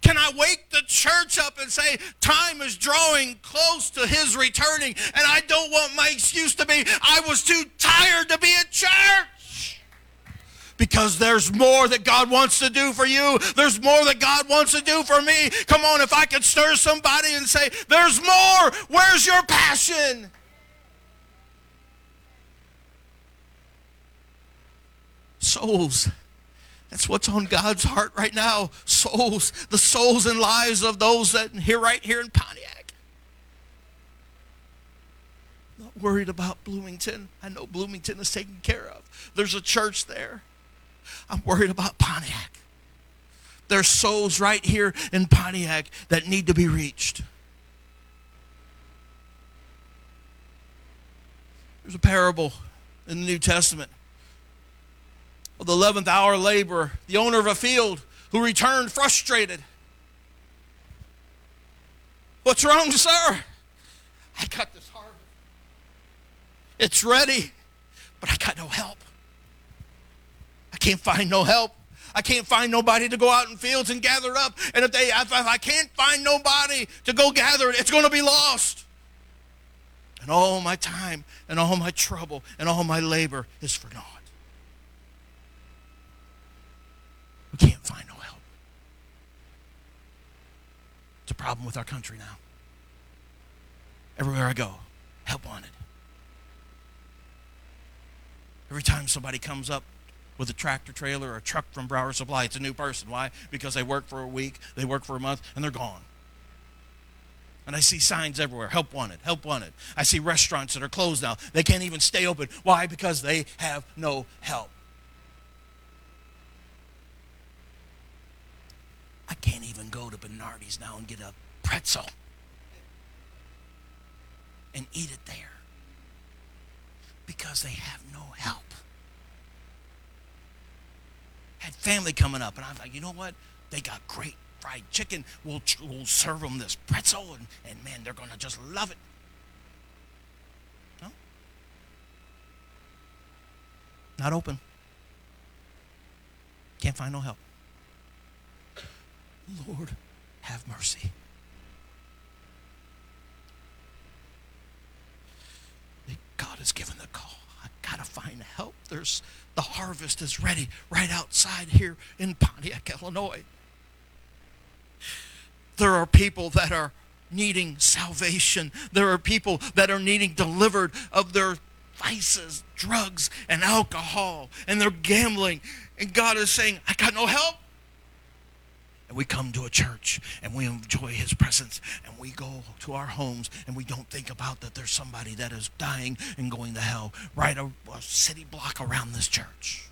Can 0.00 0.16
I 0.16 0.30
wake 0.38 0.70
the 0.70 0.82
church 0.86 1.38
up 1.38 1.58
and 1.60 1.70
say, 1.70 1.98
time 2.20 2.62
is 2.62 2.76
drawing 2.76 3.36
close 3.42 3.90
to 3.90 4.06
his 4.06 4.36
returning, 4.36 4.94
and 5.14 5.24
I 5.26 5.42
don't 5.46 5.70
want 5.70 5.96
my 5.96 6.08
excuse 6.12 6.54
to 6.56 6.66
be, 6.66 6.84
I 7.02 7.20
was 7.26 7.42
too 7.42 7.64
tired 7.78 8.28
to 8.28 8.38
be 8.38 8.54
at 8.58 8.70
church? 8.70 9.80
Because 10.76 11.18
there's 11.18 11.52
more 11.52 11.88
that 11.88 12.04
God 12.04 12.30
wants 12.30 12.60
to 12.60 12.70
do 12.70 12.92
for 12.92 13.04
you. 13.04 13.38
There's 13.56 13.82
more 13.82 14.04
that 14.04 14.20
God 14.20 14.48
wants 14.48 14.72
to 14.72 14.80
do 14.80 15.02
for 15.02 15.20
me. 15.20 15.50
Come 15.66 15.84
on, 15.84 16.00
if 16.00 16.12
I 16.14 16.24
could 16.24 16.44
stir 16.44 16.76
somebody 16.76 17.34
and 17.34 17.46
say, 17.48 17.68
There's 17.88 18.22
more. 18.22 18.70
Where's 18.88 19.26
your 19.26 19.42
passion? 19.42 20.30
Souls. 25.40 26.08
That's 26.90 27.08
what's 27.08 27.28
on 27.28 27.44
God's 27.44 27.84
heart 27.84 28.12
right 28.16 28.34
now. 28.34 28.70
Souls, 28.84 29.52
the 29.70 29.78
souls 29.78 30.26
and 30.26 30.40
lives 30.40 30.82
of 30.82 30.98
those 30.98 31.32
that 31.32 31.50
here 31.50 31.78
right 31.78 32.02
here 32.02 32.20
in 32.20 32.30
Pontiac. 32.30 32.94
Not 35.78 35.96
worried 36.00 36.28
about 36.28 36.64
Bloomington. 36.64 37.28
I 37.42 37.50
know 37.50 37.66
Bloomington 37.66 38.18
is 38.20 38.32
taken 38.32 38.58
care 38.62 38.86
of. 38.86 39.30
There's 39.34 39.54
a 39.54 39.60
church 39.60 40.06
there. 40.06 40.42
I'm 41.28 41.42
worried 41.44 41.70
about 41.70 41.98
Pontiac. 41.98 42.58
There's 43.68 43.88
souls 43.88 44.40
right 44.40 44.64
here 44.64 44.94
in 45.12 45.26
Pontiac 45.26 45.90
that 46.08 46.26
need 46.26 46.46
to 46.46 46.54
be 46.54 46.68
reached. 46.68 47.20
There's 51.82 51.94
a 51.94 51.98
parable 51.98 52.54
in 53.06 53.20
the 53.20 53.26
New 53.26 53.38
Testament 53.38 53.90
of 55.60 55.66
the 55.66 55.72
11th 55.72 56.06
hour 56.06 56.36
laborer, 56.36 56.92
the 57.06 57.16
owner 57.16 57.38
of 57.38 57.46
a 57.46 57.54
field, 57.54 58.02
who 58.30 58.42
returned 58.42 58.92
frustrated. 58.92 59.60
What's 62.42 62.64
wrong, 62.64 62.90
sir? 62.90 63.40
I 64.40 64.46
got 64.46 64.72
this 64.72 64.88
harvest. 64.88 65.14
It's 66.78 67.02
ready, 67.02 67.52
but 68.20 68.30
I 68.30 68.36
got 68.36 68.56
no 68.56 68.68
help. 68.68 68.98
I 70.72 70.76
can't 70.76 71.00
find 71.00 71.28
no 71.28 71.44
help. 71.44 71.72
I 72.14 72.22
can't 72.22 72.46
find 72.46 72.72
nobody 72.72 73.08
to 73.08 73.16
go 73.16 73.30
out 73.30 73.50
in 73.50 73.56
fields 73.56 73.90
and 73.90 74.00
gather 74.00 74.36
up. 74.36 74.56
And 74.74 74.84
if 74.84 74.92
they 74.92 75.08
if 75.08 75.32
I 75.32 75.56
can't 75.56 75.90
find 75.90 76.24
nobody 76.24 76.88
to 77.04 77.12
go 77.12 77.30
gather 77.30 77.70
it, 77.70 77.78
it's 77.78 77.90
going 77.90 78.04
to 78.04 78.10
be 78.10 78.22
lost. 78.22 78.84
And 80.22 80.30
all 80.30 80.60
my 80.60 80.76
time 80.76 81.24
and 81.48 81.58
all 81.58 81.76
my 81.76 81.90
trouble 81.90 82.42
and 82.58 82.68
all 82.68 82.84
my 82.84 83.00
labor 83.00 83.46
is 83.60 83.74
for 83.74 83.92
naught. 83.94 84.17
Can't 87.58 87.84
find 87.84 88.06
no 88.08 88.14
help. 88.14 88.38
It's 91.24 91.32
a 91.32 91.34
problem 91.34 91.66
with 91.66 91.76
our 91.76 91.84
country 91.84 92.18
now. 92.18 92.38
Everywhere 94.18 94.46
I 94.46 94.52
go, 94.52 94.74
help 95.24 95.46
wanted. 95.46 95.70
Every 98.70 98.82
time 98.82 99.08
somebody 99.08 99.38
comes 99.38 99.70
up 99.70 99.82
with 100.36 100.50
a 100.50 100.52
tractor 100.52 100.92
trailer 100.92 101.32
or 101.32 101.36
a 101.36 101.40
truck 101.40 101.64
from 101.72 101.86
Brower 101.86 102.12
Supply, 102.12 102.44
it's 102.44 102.56
a 102.56 102.60
new 102.60 102.72
person. 102.72 103.10
Why? 103.10 103.30
Because 103.50 103.74
they 103.74 103.82
work 103.82 104.06
for 104.06 104.20
a 104.20 104.26
week, 104.26 104.58
they 104.76 104.84
work 104.84 105.04
for 105.04 105.16
a 105.16 105.20
month, 105.20 105.42
and 105.54 105.64
they're 105.64 105.70
gone. 105.70 106.02
And 107.66 107.76
I 107.76 107.80
see 107.80 107.98
signs 107.98 108.40
everywhere 108.40 108.68
help 108.68 108.94
wanted, 108.94 109.18
help 109.22 109.44
wanted. 109.44 109.74
I 109.96 110.02
see 110.02 110.18
restaurants 110.18 110.74
that 110.74 110.82
are 110.82 110.88
closed 110.88 111.22
now. 111.22 111.36
They 111.52 111.62
can't 111.62 111.82
even 111.82 112.00
stay 112.00 112.26
open. 112.26 112.48
Why? 112.62 112.86
Because 112.86 113.20
they 113.20 113.44
have 113.58 113.84
no 113.94 114.24
help. 114.40 114.70
I 119.28 119.34
can't 119.34 119.64
even 119.78 119.90
go 119.90 120.10
to 120.10 120.16
Bernardi's 120.16 120.80
now 120.80 120.96
and 120.98 121.06
get 121.06 121.20
a 121.20 121.32
pretzel 121.62 122.06
and 124.74 124.86
eat 124.92 125.10
it 125.12 125.24
there 125.26 125.52
because 127.26 127.62
they 127.62 127.70
have 127.70 128.02
no 128.12 128.32
help. 128.36 128.64
Had 131.58 131.74
family 131.74 132.12
coming 132.12 132.42
up, 132.42 132.56
and 132.56 132.64
I 132.64 132.70
was 132.70 132.78
like, 132.78 132.94
you 132.94 133.00
know 133.00 133.12
what? 133.12 133.34
They 133.70 133.80
got 133.80 134.06
great 134.08 134.36
fried 134.60 134.82
chicken. 134.90 135.24
We'll, 135.44 135.62
we'll 135.82 136.06
serve 136.06 136.40
them 136.40 136.58
this 136.58 136.76
pretzel, 136.86 137.34
and, 137.34 137.46
and 137.68 137.82
man, 137.84 138.00
they're 138.02 138.12
going 138.14 138.30
to 138.30 138.38
just 138.38 138.58
love 138.72 138.90
it. 138.90 138.96
No? 141.02 141.08
Not 144.18 144.32
open. 144.32 144.58
Can't 146.80 146.96
find 146.96 147.12
no 147.12 147.20
help. 147.20 147.36
Lord, 149.66 149.96
have 150.42 150.66
mercy. 150.68 151.12
God 156.36 156.58
has 156.58 156.72
given 156.72 156.96
the 156.98 157.06
call. 157.08 157.36
I 157.62 157.68
gotta 157.82 158.04
find 158.04 158.42
help. 158.42 158.74
There's 158.88 159.22
the 159.54 159.62
harvest 159.62 160.22
is 160.22 160.40
ready 160.40 160.68
right 160.88 161.10
outside 161.10 161.68
here 161.68 161.96
in 162.18 162.36
Pontiac, 162.36 162.90
Illinois. 163.02 163.42
There 165.76 165.92
are 165.92 166.06
people 166.06 166.48
that 166.50 166.72
are 166.72 166.92
needing 167.30 167.76
salvation. 167.78 168.72
There 168.92 169.10
are 169.10 169.18
people 169.18 169.60
that 169.74 169.90
are 169.90 169.98
needing 169.98 170.32
delivered 170.32 170.92
of 171.12 171.32
their 171.32 171.56
vices, 171.96 172.62
drugs, 172.76 173.30
and 173.48 173.62
alcohol, 173.62 174.48
and 174.66 174.80
they're 174.80 174.90
gambling. 174.90 175.60
And 175.98 176.14
God 176.14 176.36
is 176.36 176.50
saying, 176.50 176.80
I 176.86 176.94
got 176.94 177.14
no 177.14 177.26
help 177.26 177.56
and 179.08 179.16
we 179.16 179.24
come 179.24 179.52
to 179.52 179.64
a 179.64 179.70
church 179.70 180.20
and 180.42 180.54
we 180.54 180.66
enjoy 180.66 181.08
his 181.08 181.32
presence 181.32 181.80
and 182.06 182.18
we 182.18 182.30
go 182.30 182.62
to 182.80 182.92
our 182.92 183.06
homes 183.06 183.50
and 183.66 183.74
we 183.74 183.84
don't 183.84 184.08
think 184.10 184.30
about 184.30 184.60
that 184.60 184.74
there's 184.74 184.90
somebody 184.90 185.34
that 185.34 185.52
is 185.52 185.70
dying 185.78 186.18
and 186.36 186.50
going 186.50 186.74
to 186.74 186.80
hell 186.80 187.12
right 187.34 187.56
a, 187.56 187.70
a 187.92 188.02
city 188.02 188.46
block 188.50 188.80
around 188.80 189.12
this 189.12 189.28
church. 189.28 189.88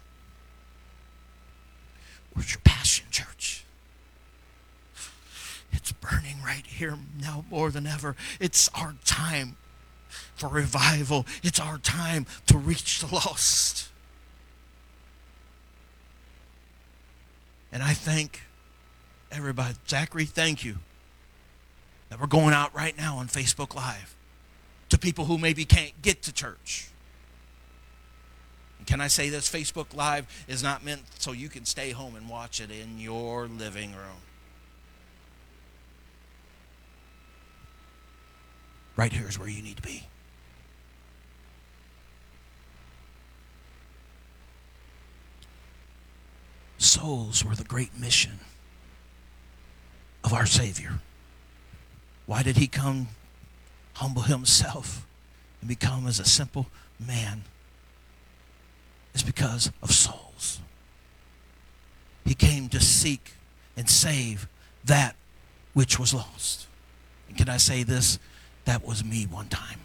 Where's 2.35 2.53
your 2.53 2.61
passion 2.65 3.07
church? 3.11 3.65
It's 5.73 5.93
burning 5.93 6.37
right 6.45 6.67
here 6.67 6.99
now 7.21 7.45
more 7.51 7.71
than 7.71 7.87
ever. 7.87 8.17
It's 8.41 8.69
our 8.75 8.95
time 9.05 9.57
for 10.35 10.49
revival. 10.49 11.27
It's 11.43 11.59
our 11.59 11.79
time 11.79 12.27
to 12.47 12.59
reach 12.59 13.01
the 13.01 13.15
lost. 13.15 13.89
And 17.73 17.83
i 17.83 17.93
thank 17.93 18.46
everybody, 19.37 19.75
Zachary, 19.87 20.25
thank 20.25 20.65
you 20.65 20.77
that 22.09 22.19
we're 22.19 22.27
going 22.27 22.55
out 22.55 22.75
right 22.75 22.97
now 22.97 23.19
on 23.19 23.29
Facebook 23.29 23.75
Live 23.75 24.15
to 24.89 24.99
people 24.99 25.27
who 25.27 25.37
maybe 25.37 25.65
can't 25.67 25.93
get 26.01 26.23
to 26.23 26.33
church. 26.33 26.89
And 28.79 28.87
can 28.87 29.01
I 29.01 29.09
say 29.09 29.29
this? 29.29 29.51
Facebook 29.51 29.95
Live 29.95 30.27
is 30.49 30.63
not 30.63 30.83
meant 30.83 31.03
so 31.19 31.33
you 31.33 31.51
can 31.51 31.67
stay 31.67 31.91
home 31.91 32.17
and 32.17 32.31
watch 32.31 32.61
it 32.61 32.71
in 32.71 32.99
your 32.99 33.47
living 33.47 33.91
room. 33.91 34.23
Right 38.97 39.13
here 39.13 39.29
is 39.29 39.39
where 39.39 39.49
you 39.49 39.63
need 39.63 39.77
to 39.77 39.83
be. 39.83 40.09
Souls 46.79 47.45
were 47.45 47.55
the 47.55 47.65
great 47.65 47.99
mission 47.99 48.41
of 50.27 50.35
our 50.35 50.45
Savior. 50.45 50.99
Why 52.27 52.43
did 52.43 52.57
he 52.57 52.67
come 52.67 53.07
humble 53.95 54.23
himself 54.23 55.07
and 55.61 55.69
become 55.69 56.07
as 56.09 56.19
a 56.19 56.25
simple 56.25 56.67
man? 56.99 57.45
It's 59.15 59.23
because 59.23 59.71
of 59.83 59.93
souls. 59.93 60.61
He 62.25 62.35
came 62.35 62.69
to 62.71 62.81
seek 62.81 63.35
and 63.77 63.89
save 63.89 64.49
that 64.85 65.15
which 65.75 65.99
was 65.99 66.13
lost. 66.13 66.67
And 67.29 67.39
can 67.39 67.49
I 67.49 67.57
say 67.57 67.85
this? 67.85 68.19
That 68.65 68.85
was 68.85 69.05
me 69.05 69.27
one 69.27 69.47
time. 69.47 69.79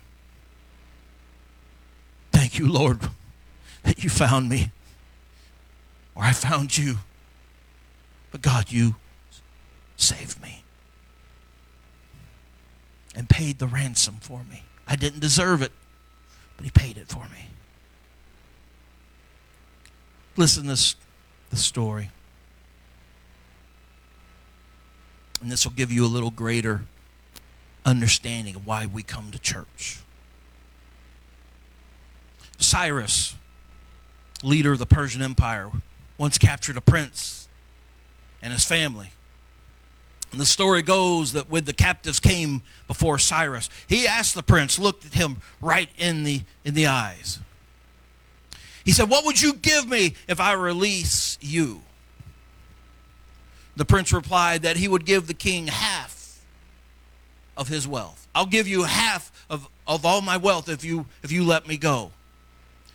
Thank 2.32 2.58
you, 2.58 2.68
Lord, 2.68 3.00
that 3.84 4.04
you 4.04 4.10
found 4.10 4.50
me. 4.50 4.72
Or 6.16 6.24
I 6.24 6.34
found 6.34 6.76
you. 6.78 6.98
But 8.32 8.42
God, 8.42 8.72
you 8.72 8.96
saved 10.02 10.42
me 10.42 10.64
and 13.16 13.30
paid 13.30 13.60
the 13.60 13.68
ransom 13.68 14.16
for 14.22 14.44
me. 14.50 14.64
I 14.88 14.96
didn't 14.96 15.20
deserve 15.20 15.62
it, 15.62 15.72
but 16.58 16.66
he 16.66 16.72
paid 16.72 16.98
it 16.98 17.08
for 17.08 17.24
me. 17.26 17.50
Listen 20.38 20.64
to 20.64 20.70
this 20.70 20.96
the 21.50 21.58
story. 21.58 22.10
And 25.42 25.52
this 25.52 25.66
will 25.66 25.74
give 25.74 25.92
you 25.92 26.06
a 26.06 26.08
little 26.08 26.32
greater 26.32 26.82
understanding 27.86 28.56
of 28.56 28.66
why 28.66 28.86
we 28.86 29.04
come 29.04 29.32
to 29.32 29.40
church. 29.40 30.00
Cyrus, 32.58 33.36
leader 34.44 34.72
of 34.72 34.80
the 34.80 34.86
Persian 34.86 35.22
Empire, 35.22 35.72
once 36.18 36.38
captured 36.38 36.78
a 36.78 36.82
prince 36.82 37.50
and 38.42 38.54
his 38.54 38.64
family. 38.64 39.12
And 40.32 40.40
the 40.40 40.46
story 40.46 40.82
goes 40.82 41.34
that 41.34 41.50
when 41.50 41.66
the 41.66 41.74
captives 41.74 42.20
came 42.20 42.62
before 42.88 43.20
Cyrus, 43.20 43.70
he 43.88 44.08
asked 44.08 44.34
the 44.34 44.44
prince, 44.44 44.80
looked 44.80 45.06
at 45.06 45.14
him 45.14 45.38
right 45.60 45.90
in 45.98 46.24
the, 46.24 46.42
in 46.64 46.74
the 46.74 46.88
eyes. 46.88 47.40
He 48.86 48.92
said, 48.92 49.10
What 49.10 49.26
would 49.26 49.42
you 49.42 49.54
give 49.54 49.88
me 49.88 50.16
if 50.28 50.40
I 50.40 50.54
release 50.54 51.38
you? 51.42 51.82
The 53.76 53.86
prince 53.86 54.12
replied 54.14 54.64
that 54.64 54.78
he 54.78 54.88
would 54.88 55.06
give 55.06 55.28
the 55.28 55.34
king 55.34 55.68
half 55.68 56.42
of 57.58 57.68
his 57.68 57.88
wealth. 57.88 58.28
I'll 58.34 58.46
give 58.46 58.68
you 58.68 58.84
half 58.84 59.46
of, 59.50 59.68
of 59.86 60.06
all 60.06 60.22
my 60.22 60.38
wealth 60.38 60.70
if 60.70 60.84
you, 60.84 61.06
if 61.24 61.32
you 61.32 61.44
let 61.44 61.68
me 61.68 61.78
go. 61.78 62.12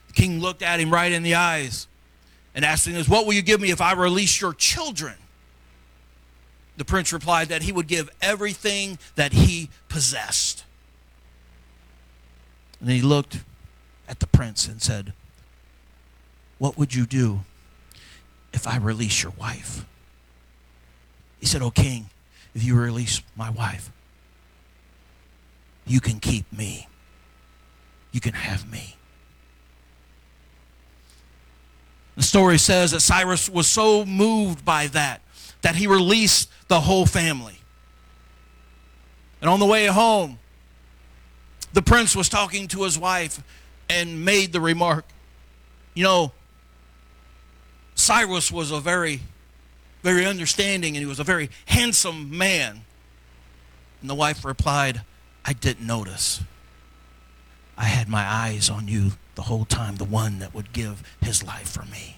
The 0.08 0.14
king 0.14 0.40
looked 0.40 0.62
at 0.62 0.80
him 0.80 0.90
right 0.90 1.12
in 1.12 1.22
the 1.22 1.34
eyes 1.34 1.86
and 2.54 2.64
asking 2.64 2.96
us, 2.96 3.08
What 3.08 3.26
will 3.26 3.34
you 3.34 3.42
give 3.42 3.60
me 3.60 3.70
if 3.70 3.82
I 3.82 3.92
release 3.92 4.40
your 4.40 4.54
children? 4.54 5.14
The 6.76 6.84
prince 6.84 7.12
replied 7.12 7.48
that 7.48 7.62
he 7.62 7.72
would 7.72 7.86
give 7.86 8.10
everything 8.20 8.98
that 9.14 9.32
he 9.32 9.70
possessed. 9.88 10.64
And 12.80 12.90
he 12.90 13.00
looked 13.00 13.40
at 14.08 14.20
the 14.20 14.26
prince 14.26 14.68
and 14.68 14.82
said, 14.82 15.12
What 16.58 16.76
would 16.76 16.94
you 16.94 17.06
do 17.06 17.40
if 18.52 18.66
I 18.66 18.76
release 18.76 19.22
your 19.22 19.32
wife? 19.38 19.86
He 21.40 21.46
said, 21.46 21.62
O 21.62 21.70
king, 21.70 22.10
if 22.54 22.62
you 22.62 22.74
release 22.74 23.22
my 23.34 23.50
wife, 23.50 23.90
you 25.86 26.00
can 26.00 26.20
keep 26.20 26.50
me. 26.52 26.88
You 28.12 28.20
can 28.20 28.32
have 28.34 28.70
me. 28.70 28.96
The 32.16 32.22
story 32.22 32.58
says 32.58 32.92
that 32.92 33.00
Cyrus 33.00 33.48
was 33.48 33.66
so 33.66 34.06
moved 34.06 34.64
by 34.64 34.86
that 34.88 35.20
that 35.62 35.76
he 35.76 35.86
released 35.86 36.50
the 36.68 36.80
whole 36.80 37.06
family. 37.06 37.60
And 39.40 39.50
on 39.50 39.60
the 39.60 39.66
way 39.66 39.86
home, 39.86 40.38
the 41.72 41.82
prince 41.82 42.16
was 42.16 42.28
talking 42.28 42.68
to 42.68 42.84
his 42.84 42.98
wife 42.98 43.42
and 43.88 44.24
made 44.24 44.52
the 44.52 44.60
remark, 44.60 45.04
you 45.94 46.02
know, 46.02 46.32
Cyrus 47.94 48.50
was 48.50 48.70
a 48.70 48.80
very, 48.80 49.20
very 50.02 50.26
understanding 50.26 50.96
and 50.96 51.02
he 51.02 51.06
was 51.06 51.18
a 51.18 51.24
very 51.24 51.50
handsome 51.66 52.36
man. 52.36 52.84
And 54.00 54.10
the 54.10 54.14
wife 54.14 54.44
replied, 54.44 55.02
I 55.44 55.52
didn't 55.52 55.86
notice. 55.86 56.42
I 57.78 57.84
had 57.84 58.08
my 58.08 58.24
eyes 58.24 58.70
on 58.70 58.88
you 58.88 59.12
the 59.34 59.42
whole 59.42 59.64
time, 59.64 59.96
the 59.96 60.04
one 60.04 60.38
that 60.38 60.54
would 60.54 60.72
give 60.72 61.02
his 61.20 61.42
life 61.42 61.68
for 61.68 61.84
me. 61.84 62.15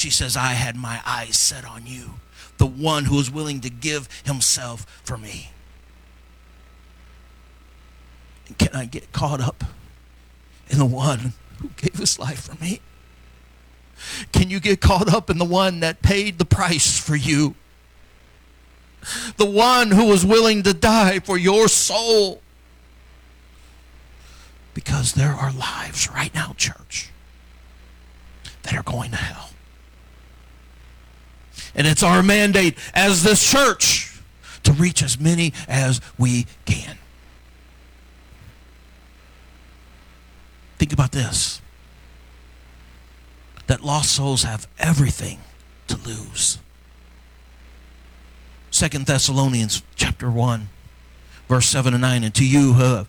She 0.00 0.08
says, 0.08 0.34
I 0.34 0.54
had 0.54 0.76
my 0.76 1.02
eyes 1.04 1.36
set 1.36 1.62
on 1.62 1.86
you, 1.86 2.12
the 2.56 2.64
one 2.64 3.04
who 3.04 3.16
was 3.16 3.30
willing 3.30 3.60
to 3.60 3.68
give 3.68 4.08
himself 4.24 4.86
for 5.04 5.18
me. 5.18 5.50
And 8.48 8.56
can 8.56 8.74
I 8.74 8.86
get 8.86 9.12
caught 9.12 9.42
up 9.42 9.62
in 10.70 10.78
the 10.78 10.86
one 10.86 11.34
who 11.58 11.68
gave 11.76 11.96
his 11.96 12.18
life 12.18 12.44
for 12.44 12.58
me? 12.64 12.80
Can 14.32 14.48
you 14.48 14.58
get 14.58 14.80
caught 14.80 15.12
up 15.12 15.28
in 15.28 15.36
the 15.36 15.44
one 15.44 15.80
that 15.80 16.00
paid 16.00 16.38
the 16.38 16.46
price 16.46 16.98
for 16.98 17.14
you? 17.14 17.54
The 19.36 19.44
one 19.44 19.90
who 19.90 20.06
was 20.06 20.24
willing 20.24 20.62
to 20.62 20.72
die 20.72 21.18
for 21.18 21.36
your 21.36 21.68
soul? 21.68 22.40
Because 24.72 25.12
there 25.12 25.34
are 25.34 25.52
lives 25.52 26.08
right 26.10 26.34
now, 26.34 26.54
church, 26.56 27.10
that 28.62 28.74
are 28.74 28.82
going 28.82 29.10
to 29.10 29.18
hell. 29.18 29.49
And 31.74 31.86
it's 31.86 32.02
our 32.02 32.22
mandate 32.22 32.76
as 32.94 33.22
this 33.22 33.48
church 33.48 34.20
to 34.64 34.72
reach 34.72 35.02
as 35.02 35.18
many 35.18 35.52
as 35.68 36.00
we 36.18 36.46
can. 36.64 36.96
Think 40.78 40.92
about 40.92 41.12
this 41.12 41.60
that 43.66 43.84
lost 43.84 44.10
souls 44.10 44.42
have 44.42 44.66
everything 44.78 45.38
to 45.86 45.96
lose. 45.96 46.58
Second 48.70 49.06
Thessalonians 49.06 49.82
chapter 49.94 50.30
1, 50.30 50.68
verse 51.48 51.66
7 51.66 51.94
and 51.94 52.00
9. 52.00 52.24
And 52.24 52.34
to 52.34 52.46
you 52.46 52.72
who, 52.72 53.06